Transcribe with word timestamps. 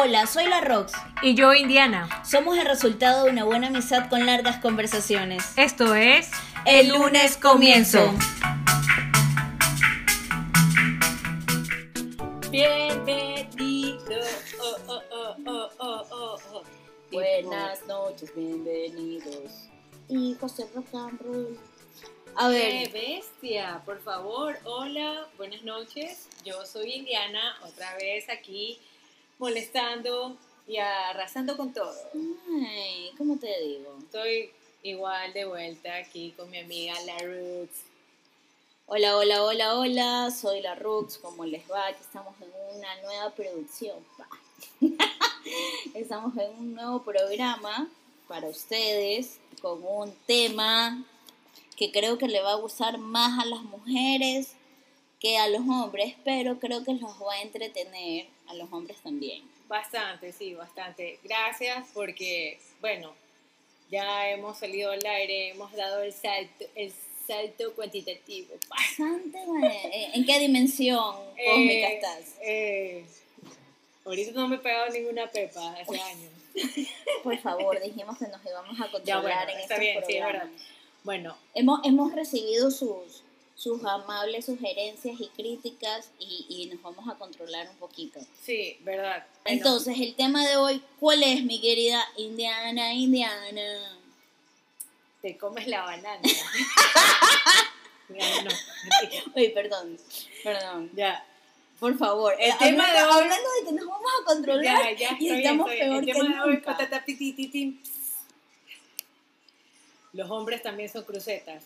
Hola, 0.00 0.28
soy 0.28 0.46
la 0.46 0.60
Rox. 0.60 0.92
Y 1.22 1.34
yo, 1.34 1.54
Indiana. 1.54 2.08
Somos 2.24 2.56
el 2.56 2.66
resultado 2.66 3.24
de 3.24 3.32
una 3.32 3.42
buena 3.42 3.66
amistad 3.66 4.08
con 4.08 4.26
largas 4.26 4.58
conversaciones. 4.58 5.54
Esto 5.56 5.96
es 5.96 6.30
El 6.64 6.90
lunes 6.90 7.36
comienzo. 7.36 8.14
Bienvenido. 12.48 13.98
Oh, 14.60 14.76
oh, 14.86 15.02
oh, 15.10 15.36
oh, 15.46 15.68
oh, 15.80 16.06
oh, 16.12 16.38
oh. 16.52 16.62
Buenas 17.10 17.84
noches, 17.88 18.32
bienvenidos. 18.36 19.68
Rock 20.08 20.94
and 20.94 21.20
roll. 21.22 21.58
A 22.36 22.48
¡Qué 22.50 22.54
ver, 22.54 22.92
bestia! 22.92 23.82
Por 23.84 24.00
favor, 24.00 24.56
hola, 24.62 25.26
buenas 25.36 25.64
noches. 25.64 26.28
Yo 26.44 26.64
soy 26.64 26.92
Indiana, 26.92 27.56
otra 27.64 27.96
vez 27.96 28.28
aquí 28.28 28.78
molestando 29.38 30.36
y 30.66 30.76
arrasando 30.78 31.56
con 31.56 31.72
todo. 31.72 31.94
ay, 32.62 33.10
¿cómo 33.16 33.38
te 33.38 33.46
digo? 33.62 33.96
Estoy 33.98 34.50
igual 34.82 35.32
de 35.32 35.44
vuelta 35.44 35.96
aquí 35.96 36.34
con 36.36 36.50
mi 36.50 36.58
amiga 36.58 36.94
La 37.06 37.18
Roots. 37.18 37.88
Hola, 38.86 39.16
hola, 39.16 39.44
hola, 39.44 39.76
hola. 39.76 40.30
Soy 40.30 40.62
la 40.62 40.74
Rox. 40.74 41.18
¿Cómo 41.18 41.44
les 41.44 41.62
va? 41.70 41.88
Aquí 41.88 42.00
estamos 42.00 42.34
en 42.40 42.50
una 42.76 43.02
nueva 43.02 43.30
producción. 43.30 43.98
Estamos 45.94 46.36
en 46.38 46.50
un 46.58 46.74
nuevo 46.74 47.02
programa 47.02 47.88
para 48.26 48.48
ustedes 48.48 49.38
con 49.60 49.84
un 49.84 50.12
tema 50.26 51.04
que 51.76 51.92
creo 51.92 52.18
que 52.18 52.28
le 52.28 52.40
va 52.40 52.52
a 52.52 52.56
gustar 52.56 52.98
más 52.98 53.38
a 53.38 53.46
las 53.46 53.62
mujeres 53.62 54.54
que 55.20 55.36
a 55.38 55.48
los 55.48 55.60
hombres, 55.62 56.14
pero 56.24 56.58
creo 56.58 56.84
que 56.84 56.94
los 56.94 57.10
va 57.22 57.34
a 57.34 57.42
entretener 57.42 58.26
a 58.46 58.54
los 58.54 58.72
hombres 58.72 58.96
también. 59.02 59.42
Bastante, 59.68 60.32
sí, 60.32 60.54
bastante. 60.54 61.18
Gracias 61.24 61.86
porque, 61.92 62.58
bueno, 62.80 63.12
ya 63.90 64.30
hemos 64.30 64.58
salido 64.58 64.92
al 64.92 65.04
aire, 65.04 65.50
hemos 65.50 65.72
dado 65.72 66.02
el 66.02 66.12
salto, 66.12 66.64
el 66.74 66.92
salto 67.26 67.74
cuantitativo. 67.74 68.54
Bastante, 68.68 69.38
¿En 70.14 70.24
qué 70.24 70.38
dimensión 70.38 71.14
cósmica 71.46 71.88
Eh, 71.88 71.94
estás? 71.94 72.34
eh, 72.42 73.04
ahorita 74.04 74.32
no 74.32 74.48
me 74.48 74.56
he 74.56 74.58
pegado 74.60 74.88
ninguna 74.90 75.26
pepa 75.30 75.72
hace 75.74 76.00
años. 76.00 76.30
Por 77.22 77.36
favor, 77.38 77.80
dijimos 77.82 78.18
que 78.18 78.28
nos 78.28 78.44
íbamos 78.44 78.80
a 78.80 78.84
Ya 78.86 78.90
controlar 78.92 79.22
bueno, 79.46 79.50
en 79.52 79.58
está 79.60 79.78
bien, 79.78 79.94
sí, 80.06 80.12
es 80.14 80.18
programa. 80.20 80.44
verdad. 80.44 80.62
Bueno, 81.04 81.36
Hemos, 81.54 81.80
hemos 81.84 82.12
recibido 82.14 82.70
sus, 82.70 83.22
sus 83.58 83.84
amables 83.84 84.46
sugerencias 84.46 85.20
y 85.20 85.26
críticas 85.30 86.10
y, 86.20 86.46
y 86.48 86.66
nos 86.72 86.80
vamos 86.80 87.08
a 87.08 87.18
controlar 87.18 87.68
un 87.68 87.76
poquito. 87.78 88.20
sí, 88.40 88.76
verdad. 88.82 89.26
Bueno, 89.42 89.58
Entonces, 89.58 89.98
el 89.98 90.14
tema 90.14 90.46
de 90.46 90.56
hoy, 90.56 90.80
¿cuál 91.00 91.24
es, 91.24 91.42
mi 91.44 91.60
querida 91.60 92.04
Indiana, 92.16 92.92
Indiana? 92.94 93.98
te 95.20 95.36
comes 95.36 95.66
la 95.66 95.82
banana. 95.82 96.20
No, 98.08 98.16
mentira. 98.16 99.22
Uy, 99.36 99.48
perdón, 99.50 99.98
perdón. 100.42 100.90
ya, 100.94 101.22
Por 101.78 101.98
favor, 101.98 102.34
El 102.38 102.52
eh, 102.52 102.54
tema 102.58 102.84
hablando, 102.86 102.98
de 102.98 103.04
hoy- 103.04 103.22
hablando 103.24 103.48
de 103.60 103.64
que 103.66 103.72
nos 103.72 103.86
vamos 103.86 104.10
a 104.20 104.24
controlar 104.24 104.96
ya, 104.96 105.10
ya, 105.10 105.16
y 105.20 105.28
estamos 105.30 105.68
peor 105.68 105.98
El 105.98 106.06
que 106.06 106.12
tema 106.14 106.34
de 106.34 106.40
hoy, 106.50 106.56
patata. 106.58 107.04
Los 110.14 110.30
hombres 110.30 110.62
también 110.62 110.88
son 110.88 111.04
crucetas. 111.04 111.62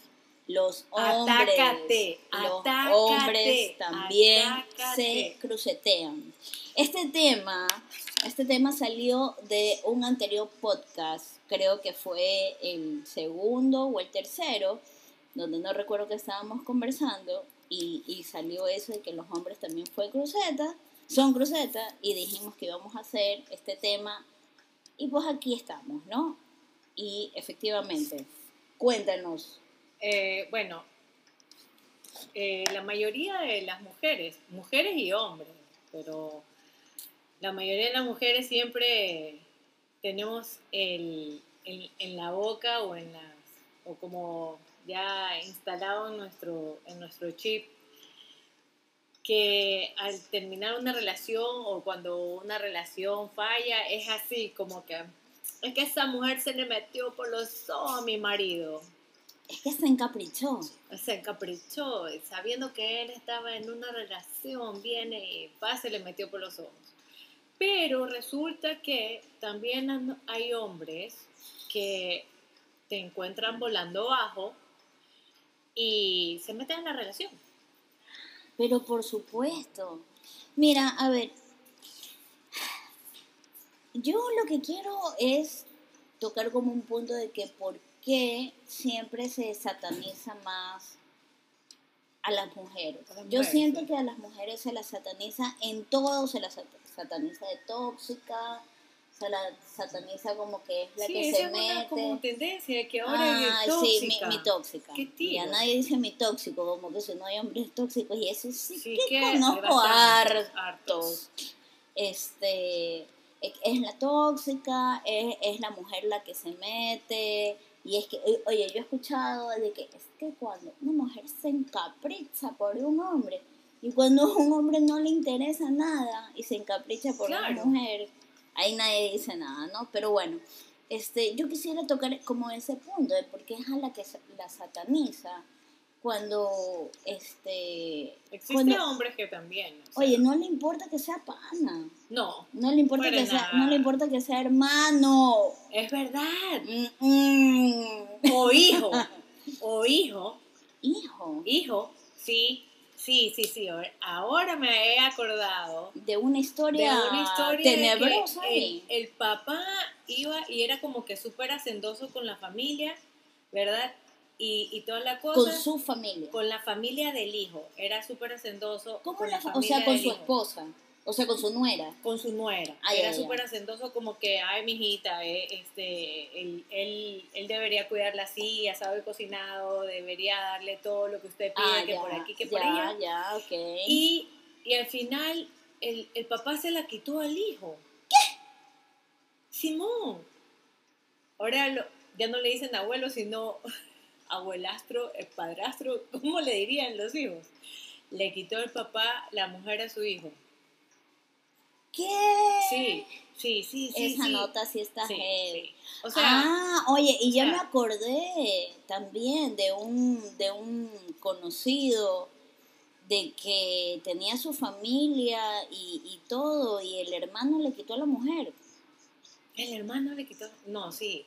Los 0.48 0.84
hombres, 0.90 1.58
Atácate, 1.58 2.20
los 2.32 2.60
atácate, 2.60 2.94
hombres 2.94 3.78
también 3.78 4.48
atácate. 4.48 4.96
se 4.96 5.36
crucetean. 5.40 6.32
Este 6.74 7.06
tema, 7.08 7.68
este 8.26 8.44
tema 8.44 8.72
salió 8.72 9.36
de 9.48 9.78
un 9.84 10.04
anterior 10.04 10.48
podcast, 10.60 11.36
creo 11.48 11.80
que 11.80 11.92
fue 11.92 12.56
el 12.60 13.06
segundo 13.06 13.84
o 13.84 14.00
el 14.00 14.10
tercero, 14.10 14.80
donde 15.34 15.58
no 15.58 15.72
recuerdo 15.72 16.08
que 16.08 16.14
estábamos 16.14 16.62
conversando 16.62 17.44
y, 17.68 18.02
y 18.06 18.24
salió 18.24 18.66
eso 18.66 18.92
de 18.92 19.00
que 19.00 19.12
los 19.12 19.26
hombres 19.30 19.58
también 19.58 19.86
fue 19.86 20.10
cruceta, 20.10 20.74
son 21.08 21.32
crucetas 21.32 21.94
y 22.02 22.14
dijimos 22.14 22.54
que 22.56 22.66
íbamos 22.66 22.96
a 22.96 23.00
hacer 23.00 23.44
este 23.50 23.76
tema 23.76 24.24
y 24.98 25.08
pues 25.08 25.26
aquí 25.26 25.54
estamos, 25.54 26.04
¿no? 26.06 26.36
Y 26.96 27.30
efectivamente, 27.34 28.26
cuéntanos. 28.78 29.58
Eh, 30.04 30.48
bueno, 30.50 30.82
eh, 32.34 32.64
la 32.72 32.82
mayoría 32.82 33.38
de 33.38 33.62
las 33.62 33.80
mujeres, 33.82 34.36
mujeres 34.48 34.96
y 34.96 35.12
hombres, 35.12 35.48
pero 35.92 36.42
la 37.40 37.52
mayoría 37.52 37.86
de 37.86 37.92
las 37.92 38.04
mujeres 38.04 38.48
siempre 38.48 39.38
tenemos 40.02 40.58
el, 40.72 41.40
en 41.64 42.16
la 42.16 42.32
boca 42.32 42.82
o 42.82 42.96
en 42.96 43.12
las 43.12 43.22
o 43.84 43.94
como 43.94 44.58
ya 44.86 45.38
instalado 45.44 46.10
en 46.10 46.16
nuestro 46.16 46.78
en 46.86 47.00
nuestro 47.00 47.30
chip 47.32 47.66
que 49.22 49.94
al 49.98 50.20
terminar 50.30 50.78
una 50.78 50.92
relación 50.92 51.44
o 51.46 51.82
cuando 51.82 52.16
una 52.16 52.58
relación 52.58 53.30
falla 53.30 53.88
es 53.88 54.08
así 54.08 54.50
como 54.50 54.84
que 54.84 55.02
es 55.62 55.74
que 55.74 55.82
esa 55.82 56.06
mujer 56.06 56.40
se 56.40 56.54
le 56.54 56.66
metió 56.66 57.12
por 57.14 57.28
los 57.28 57.70
ojos 57.70 58.00
a 58.00 58.04
mi 58.04 58.18
marido 58.18 58.82
Es 59.52 59.60
que 59.60 59.72
se 59.72 59.86
encaprichó. 59.86 60.60
se 60.96 61.14
encaprichó, 61.16 62.06
sabiendo 62.26 62.72
que 62.72 63.02
él 63.02 63.10
estaba 63.10 63.54
en 63.54 63.70
una 63.70 63.92
relación, 63.92 64.80
viene 64.80 65.18
y 65.30 65.50
va, 65.62 65.76
se 65.76 65.90
le 65.90 65.98
metió 65.98 66.30
por 66.30 66.40
los 66.40 66.58
ojos. 66.58 66.72
Pero 67.58 68.06
resulta 68.06 68.80
que 68.80 69.22
también 69.40 70.18
hay 70.26 70.54
hombres 70.54 71.26
que 71.70 72.24
te 72.88 72.98
encuentran 72.98 73.60
volando 73.60 74.08
bajo 74.08 74.54
y 75.74 76.40
se 76.44 76.54
meten 76.54 76.78
en 76.78 76.84
la 76.86 76.92
relación. 76.94 77.30
Pero 78.56 78.82
por 78.82 79.04
supuesto. 79.04 80.00
Mira, 80.56 80.88
a 80.98 81.10
ver. 81.10 81.30
Yo 83.92 84.18
lo 84.40 84.46
que 84.46 84.62
quiero 84.62 84.98
es 85.18 85.66
tocar 86.18 86.50
como 86.50 86.72
un 86.72 86.80
punto 86.80 87.12
de 87.12 87.30
que 87.30 87.48
por 87.58 87.78
qué 88.04 88.52
siempre 88.66 89.28
se 89.28 89.54
sataniza 89.54 90.34
más 90.44 90.96
a 92.22 92.30
las 92.30 92.54
mujeres. 92.56 93.00
A 93.10 93.14
las 93.14 93.24
Yo 93.24 93.38
mujeres, 93.38 93.50
siento 93.50 93.80
sí. 93.80 93.86
que 93.86 93.96
a 93.96 94.02
las 94.02 94.18
mujeres 94.18 94.60
se 94.60 94.72
las 94.72 94.86
sataniza 94.86 95.56
en 95.60 95.84
todo, 95.84 96.26
se 96.26 96.40
las 96.40 96.54
sat- 96.56 96.66
sataniza 96.94 97.46
de 97.46 97.56
tóxica, 97.66 98.62
se 99.18 99.28
la 99.28 99.38
sataniza 99.76 100.34
como 100.36 100.62
que 100.64 100.84
es 100.84 100.90
la 100.96 101.06
sí, 101.06 101.12
que 101.12 101.28
esa 101.28 101.36
se 101.38 101.42
es 101.44 101.50
una 101.50 101.74
mete. 101.74 101.88
como 101.90 102.18
tendencia 102.18 102.88
que 102.88 103.00
ahora 103.00 103.20
Ay, 103.60 103.68
es 103.68 103.74
sí, 103.74 103.98
tóxica. 104.08 104.28
mi, 104.28 104.36
mi 104.36 104.42
tóxica. 104.42 104.92
Qué 104.94 105.02
Y 105.02 105.06
tiro. 105.06 105.42
a 105.42 105.46
nadie 105.46 105.74
dice 105.76 105.96
mi 105.96 106.10
tóxico, 106.12 106.64
como 106.66 106.92
que 106.92 107.00
si 107.00 107.14
no 107.14 107.24
hay 107.26 107.38
hombres 107.38 107.72
tóxicos. 107.74 108.16
Y 108.18 108.28
eso 108.28 108.50
sí, 108.52 108.78
Sí, 108.78 108.98
que, 109.08 109.20
que 109.20 109.20
conozco 109.32 109.60
bastantes, 109.76 110.50
hartos. 110.54 111.30
Este, 111.94 112.98
e- 113.40 113.54
es 113.64 113.80
la 113.80 113.98
tóxica, 113.98 115.02
es, 115.04 115.36
es 115.40 115.60
la 115.60 115.70
mujer 115.70 116.04
la 116.04 116.22
que 116.22 116.34
se 116.34 116.52
mete. 116.52 117.56
Y 117.84 117.96
es 117.96 118.06
que, 118.06 118.16
o- 118.18 118.48
oye, 118.50 118.68
yo 118.68 118.78
he 118.78 118.80
escuchado 118.82 119.48
de 119.50 119.72
que 119.72 119.82
es 119.82 120.02
que 120.18 120.30
cuando 120.38 120.72
una 120.82 120.92
mujer 121.04 121.24
se 121.28 121.48
encapricha 121.48 122.50
por 122.52 122.76
un 122.76 123.00
hombre, 123.00 123.40
y 123.80 123.90
cuando 123.90 124.22
a 124.24 124.36
un 124.36 124.52
hombre 124.52 124.80
no 124.80 125.00
le 125.00 125.08
interesa 125.10 125.68
nada 125.70 126.30
y 126.36 126.44
se 126.44 126.54
encapricha 126.56 127.12
por 127.14 127.26
Claro. 127.26 127.52
una 127.52 127.64
mujer, 127.64 128.08
ahí 128.54 128.76
nadie 128.76 129.12
dice 129.12 129.34
nada, 129.36 129.66
¿no? 129.72 129.88
Pero 129.90 130.12
bueno, 130.12 130.38
este, 130.88 131.34
yo 131.34 131.48
quisiera 131.48 131.84
tocar 131.86 132.20
como 132.24 132.50
ese 132.50 132.76
punto 132.76 133.14
de 133.14 133.24
por 133.24 133.42
qué 133.44 133.54
es 133.54 133.68
a 133.68 133.76
la 133.78 133.92
que 133.92 134.04
la 134.38 134.48
sataniza 134.48 135.42
cuando, 136.02 136.90
este, 137.04 138.14
Existen 138.32 138.66
cuando, 138.68 138.90
hombres 138.90 139.14
que 139.14 139.28
también. 139.28 139.74
o 139.90 139.92
sea, 139.92 140.04
oye, 140.04 140.18
no 140.18 140.34
le 140.34 140.46
importa 140.46 140.86
que 140.90 140.98
sea 140.98 141.22
pana, 141.24 141.88
no, 142.10 142.46
no 142.52 142.70
le 142.72 142.80
importa 142.80 143.08
que 143.10 143.24
sea, 143.24 143.50
no 143.54 143.68
le 143.68 143.76
importa 143.76 144.08
que 144.08 144.20
sea 144.20 144.40
hermano, 144.40 145.46
es 145.70 145.90
verdad. 145.90 146.62
Mm, 146.66 146.86
mm. 147.06 148.32
O 148.32 148.50
hijo, 148.50 148.90
o 149.60 149.86
hijo, 149.86 150.38
hijo, 150.82 151.42
hijo, 151.44 151.92
sí, 152.16 152.64
sí, 152.96 153.32
sí, 153.36 153.44
sí. 153.44 153.68
ahora- 154.00 154.56
me 154.56 154.94
he 154.94 154.98
acordado 154.98 155.92
de 155.94 156.16
una 156.16 156.40
historia, 156.40 156.96
de 156.96 157.08
una 157.10 157.22
historia 157.22 157.62
tenebrosa 157.72 158.40
el, 158.48 158.82
el 158.88 159.08
papá 159.08 159.60
iba 160.08 160.36
y 160.48 160.62
era 160.62 160.80
como 160.80 161.04
que 161.04 161.16
súper 161.16 161.52
hacendoso 161.52 162.10
con 162.10 162.26
la 162.26 162.36
familia, 162.36 162.94
¿verdad? 163.52 163.94
Y, 164.38 164.68
y 164.72 164.80
toda 164.80 165.00
la 165.00 165.20
cosa. 165.20 165.40
con 165.50 165.52
su 165.52 165.78
familia. 165.78 166.30
con 166.30 166.48
la 166.48 166.58
familia 166.60 167.12
del 167.12 167.34
hijo. 167.34 167.68
Era 167.76 168.02
súper 168.06 168.32
hacendoso. 168.32 169.00
¿Cómo 169.04 169.24
la, 169.24 169.40
la 169.40 169.52
o 169.54 169.62
sea, 169.62 169.84
con 169.84 169.96
su 169.98 170.06
hijo. 170.08 170.16
esposa, 170.16 170.66
o 171.04 171.12
sea, 171.12 171.26
con 171.26 171.38
su 171.38 171.50
nuera. 171.52 171.94
con 172.02 172.18
su 172.18 172.32
nuera. 172.32 172.74
Ay, 172.82 172.98
era 173.00 173.10
ay, 173.10 173.14
súper 173.14 173.40
hacendoso 173.40 173.92
como 173.92 174.18
que, 174.18 174.40
ay, 174.40 174.64
mijita, 174.64 175.24
eh, 175.24 175.46
este, 175.50 176.40
él, 176.40 176.64
él, 176.70 177.24
él 177.34 177.46
debería 177.46 177.88
cuidarla 177.88 178.24
así, 178.24 178.66
asado 178.68 178.98
y 178.98 179.02
cocinado, 179.02 179.82
debería 179.82 180.36
darle 180.40 180.76
todo 180.82 181.06
lo 181.08 181.20
que 181.20 181.28
usted 181.28 181.52
pide, 181.54 181.64
Ah, 181.66 181.82
que 181.86 181.92
ya, 181.92 182.00
por 182.00 182.12
aquí, 182.12 182.34
que 182.34 182.46
por 182.46 182.60
allá. 182.62 182.96
ya, 183.00 183.36
ok. 183.36 183.52
Y, 183.86 184.28
y 184.64 184.74
al 184.74 184.86
final 184.86 185.48
el, 185.80 186.08
el 186.14 186.26
papá 186.26 186.56
se 186.56 186.70
la 186.72 186.86
quitó 186.86 187.20
al 187.20 187.36
hijo. 187.36 187.76
Simón. 189.50 190.18
Ahora 191.38 191.68
lo- 191.68 191.84
ya 192.18 192.28
no 192.28 192.38
le 192.40 192.48
dicen 192.50 192.74
abuelo, 192.74 193.08
sino 193.10 193.58
abuelastro, 194.32 195.12
el 195.14 195.26
padrastro, 195.26 196.04
¿cómo 196.12 196.40
le 196.40 196.54
dirían 196.54 196.96
los 196.96 197.14
hijos? 197.14 197.46
Le 198.10 198.32
quitó 198.32 198.58
el 198.58 198.70
papá 198.70 199.04
la 199.30 199.48
mujer 199.48 199.80
a 199.82 199.88
su 199.88 200.02
hijo. 200.04 200.30
¿Qué? 201.92 202.08
Sí, 202.70 203.04
sí, 203.36 203.62
sí, 203.62 203.92
sí. 203.94 204.14
Esa 204.14 204.24
sí. 204.24 204.32
nota 204.32 204.64
sí 204.66 204.80
está 204.80 205.06
Sí, 205.06 205.14
heavy. 205.14 205.60
sí. 205.68 205.74
O 206.04 206.10
sea, 206.10 206.22
ah, 206.24 206.84
oye, 206.88 207.16
y 207.20 207.32
ya 207.32 207.44
o 207.44 207.46
sea- 207.46 207.52
me 207.56 207.68
acordé 207.68 208.74
también 208.86 209.56
de 209.56 209.72
un, 209.72 210.38
de 210.38 210.50
un 210.52 210.90
conocido 211.20 212.28
de 213.08 213.32
que 213.32 214.00
tenía 214.04 214.38
su 214.38 214.54
familia 214.54 215.38
y, 215.70 216.00
y 216.04 216.20
todo, 216.28 216.80
y 216.80 217.00
el 217.00 217.12
hermano 217.12 217.58
le 217.58 217.72
quitó 217.74 217.94
a 217.94 217.98
la 217.98 218.06
mujer. 218.06 218.52
el 219.56 219.72
hermano 219.74 220.14
le 220.14 220.26
quitó. 220.26 220.48
No, 220.66 220.90
sí. 220.92 221.26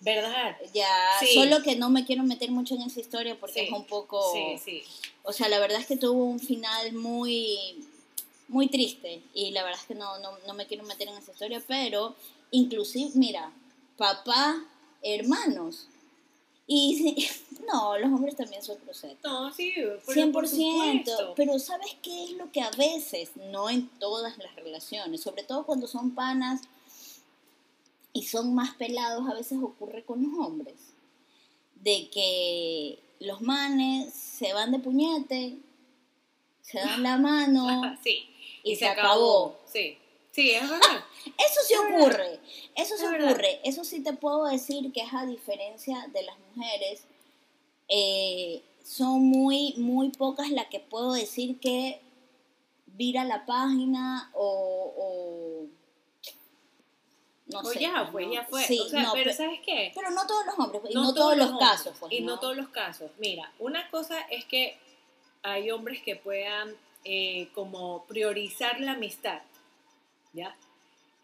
¿Verdad? 0.00 0.56
Ya, 0.74 0.88
Sí. 1.20 1.34
solo 1.34 1.62
que 1.62 1.76
no 1.76 1.90
me 1.90 2.04
quiero 2.04 2.22
meter 2.22 2.50
mucho 2.50 2.74
en 2.74 2.82
esa 2.82 3.00
historia 3.00 3.38
porque 3.38 3.60
Sí, 3.60 3.66
es 3.66 3.72
un 3.72 3.84
poco... 3.86 4.32
Sí, 4.32 4.58
sí. 4.64 4.82
O 5.22 5.32
sea, 5.32 5.48
la 5.48 5.58
verdad 5.60 5.80
es 5.80 5.86
que 5.86 5.96
tuvo 5.96 6.24
un 6.24 6.40
final 6.40 6.92
muy, 6.92 7.84
muy 8.48 8.68
triste 8.68 9.22
y 9.34 9.50
la 9.52 9.62
verdad 9.62 9.80
es 9.80 9.86
que 9.86 9.94
no, 9.94 10.18
no, 10.18 10.30
no 10.46 10.54
me 10.54 10.66
quiero 10.66 10.82
meter 10.84 11.08
en 11.08 11.16
esa 11.16 11.30
historia, 11.32 11.62
pero 11.66 12.14
inclusive, 12.50 13.10
mira, 13.14 13.52
papá, 13.96 14.64
hermanos. 15.02 15.86
Y 16.66 17.28
no, 17.72 17.98
los 17.98 18.06
hombres 18.12 18.36
también 18.36 18.62
son 18.62 18.78
cruceros. 18.78 19.16
No, 19.24 19.52
sí, 19.52 19.72
100%, 20.06 20.32
por 20.32 20.48
supuesto. 20.48 21.34
pero 21.36 21.58
¿sabes 21.58 21.96
qué 22.02 22.24
es 22.24 22.30
lo 22.32 22.50
que 22.50 22.60
a 22.62 22.70
veces, 22.70 23.30
no 23.36 23.68
en 23.70 23.88
todas 23.98 24.36
las 24.38 24.54
relaciones, 24.56 25.20
sobre 25.20 25.42
todo 25.44 25.64
cuando 25.66 25.86
son 25.86 26.14
panas 26.14 26.62
y 28.12 28.24
son 28.24 28.54
más 28.54 28.74
pelados, 28.74 29.28
a 29.28 29.34
veces 29.34 29.58
ocurre 29.62 30.04
con 30.04 30.22
los 30.22 30.46
hombres, 30.46 30.74
de 31.76 32.08
que 32.10 32.98
los 33.20 33.40
manes 33.40 34.12
se 34.12 34.52
van 34.52 34.72
de 34.72 34.78
puñete, 34.78 35.58
se 36.60 36.78
dan 36.78 37.02
la 37.02 37.16
mano 37.18 37.96
sí. 38.04 38.28
y, 38.62 38.76
se, 38.76 38.86
acabó. 38.86 39.56
Sí, 39.66 39.96
sí, 40.30 40.50
es 40.50 40.68
verdad. 40.68 41.04
Eso 41.38 41.60
sí 41.66 41.74
Es 41.74 41.80
verdad. 41.80 42.00
ocurre, 42.00 42.40
eso 42.74 42.96
sí 42.96 43.04
Es 43.04 43.10
verdad. 43.10 43.30
ocurre, 43.32 43.60
eso 43.64 43.84
sí 43.84 44.00
te 44.02 44.12
puedo 44.12 44.44
decir 44.46 44.92
que 44.92 45.02
es 45.02 45.12
a 45.14 45.24
diferencia 45.26 46.06
de 46.12 46.22
las 46.24 46.36
mujeres, 46.54 47.04
eh, 47.88 48.62
son 48.84 49.22
muy, 49.22 49.74
muy 49.76 50.10
pocas 50.10 50.50
las 50.50 50.66
que 50.66 50.80
puedo 50.80 51.12
decir 51.12 51.60
que 51.60 52.00
vira 52.86 53.24
la 53.24 53.46
página 53.46 54.30
o, 54.34 54.92
o 54.96 55.66
no 57.52 57.60
O 57.68 57.72
sé. 57.72 57.80
ya, 57.80 58.08
pues 58.10 58.26
¿no? 58.26 58.32
ya 58.32 58.44
fue. 58.44 58.64
Sí, 58.64 58.78
o 58.80 58.88
sea, 58.88 59.02
no, 59.02 59.12
pero 59.12 59.30
pe- 59.30 59.36
¿sabes 59.36 59.60
qué? 59.64 59.92
pero 59.94 60.10
no 60.10 60.26
todos 60.26 60.46
los 60.46 60.58
hombres, 60.58 60.80
pues, 60.80 60.92
y 60.92 60.94
no, 60.96 61.12
todos 61.14 61.36
los 61.36 61.50
hombres, 61.50 61.68
casos, 61.70 61.96
pues, 62.00 62.12
y 62.12 62.20
no 62.20 62.34
¿no? 62.34 62.40
todos 62.40 62.56
los 62.56 62.68
casos. 62.68 63.10
Mira, 63.18 63.52
una 63.58 63.88
cosa 63.90 64.20
es 64.30 64.44
que 64.44 64.78
hay 65.42 65.70
hombres 65.70 66.02
que 66.02 66.16
puedan 66.16 66.74
eh, 67.04 67.48
como 67.54 68.04
priorizar 68.06 68.80
la 68.80 68.92
amistad, 68.92 69.42
¿ya? 70.32 70.54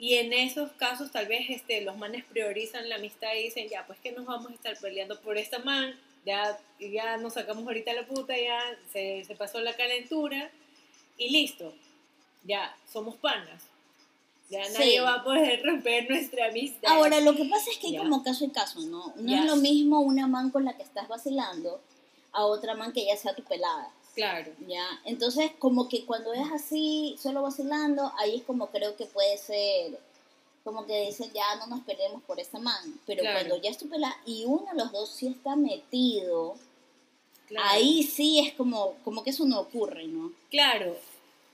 Y 0.00 0.14
en 0.14 0.32
esos 0.32 0.70
casos 0.72 1.10
tal 1.10 1.26
vez 1.26 1.50
este, 1.50 1.80
los 1.80 1.96
manes 1.96 2.24
priorizan 2.24 2.88
la 2.88 2.96
amistad 2.96 3.34
y 3.34 3.44
dicen, 3.44 3.68
ya, 3.68 3.84
pues 3.86 3.98
que 4.00 4.12
nos 4.12 4.26
vamos 4.26 4.50
a 4.50 4.54
estar 4.54 4.78
peleando 4.78 5.20
por 5.20 5.36
esta 5.38 5.58
man, 5.60 5.98
ya, 6.24 6.56
ya 6.78 7.16
nos 7.16 7.34
sacamos 7.34 7.64
ahorita 7.66 7.92
la 7.94 8.06
puta, 8.06 8.36
ya 8.38 8.60
se, 8.92 9.24
se 9.24 9.34
pasó 9.34 9.60
la 9.60 9.74
calentura 9.76 10.50
y 11.16 11.30
listo, 11.30 11.74
ya, 12.44 12.76
somos 12.92 13.16
panas. 13.16 13.64
Ya 14.50 14.64
Sí. 14.64 14.72
nadie 14.72 15.00
va 15.00 15.14
a 15.14 15.24
poder 15.24 15.62
romper 15.64 16.08
nuestra 16.08 16.46
amistad. 16.46 16.90
Ahora, 16.92 17.20
lo 17.20 17.34
que 17.36 17.44
pasa 17.44 17.70
es 17.70 17.76
que 17.78 17.88
hay 17.88 17.92
Ya. 17.94 17.98
como 18.00 18.22
caso 18.22 18.44
y 18.44 18.50
caso, 18.50 18.80
¿no? 18.80 19.12
No 19.16 19.30
Ya. 19.30 19.40
es 19.40 19.44
lo 19.46 19.56
mismo 19.56 20.00
una 20.00 20.26
man 20.26 20.50
con 20.50 20.64
la 20.64 20.74
que 20.76 20.82
estás 20.82 21.06
vacilando 21.08 21.80
a 22.32 22.44
otra 22.46 22.74
man 22.74 22.92
que 22.92 23.04
ya 23.04 23.16
sea 23.16 23.34
tu 23.34 23.42
pelada. 23.42 23.90
Claro. 24.14 24.50
¿ya? 24.66 24.84
Entonces, 25.04 25.52
como 25.58 25.88
que 25.88 26.04
cuando 26.04 26.32
es 26.32 26.50
así, 26.52 27.16
solo 27.22 27.42
vacilando, 27.42 28.12
ahí 28.18 28.36
es 28.36 28.42
como 28.42 28.66
creo 28.68 28.96
que 28.96 29.06
puede 29.06 29.38
ser, 29.38 29.98
como 30.64 30.86
que 30.86 31.06
dicen, 31.06 31.30
ya 31.32 31.54
no 31.56 31.66
nos 31.68 31.80
peleemos 31.84 32.22
por 32.24 32.40
esta 32.40 32.58
man. 32.58 32.98
Pero 33.06 33.20
Claro. 33.20 33.38
cuando 33.38 33.62
ya 33.62 33.70
es 33.70 33.78
tu 33.78 33.88
pelada 33.88 34.16
y 34.26 34.44
uno 34.44 34.66
de 34.72 34.76
los 34.76 34.90
dos 34.92 35.10
sí 35.10 35.28
está 35.28 35.54
metido, 35.56 36.56
claro. 37.46 37.68
ahí 37.70 38.02
sí 38.02 38.40
es 38.40 38.54
como, 38.54 38.94
como 39.04 39.22
que 39.22 39.30
eso 39.30 39.44
no 39.44 39.60
ocurre, 39.60 40.06
¿no? 40.08 40.32
Claro, 40.50 40.96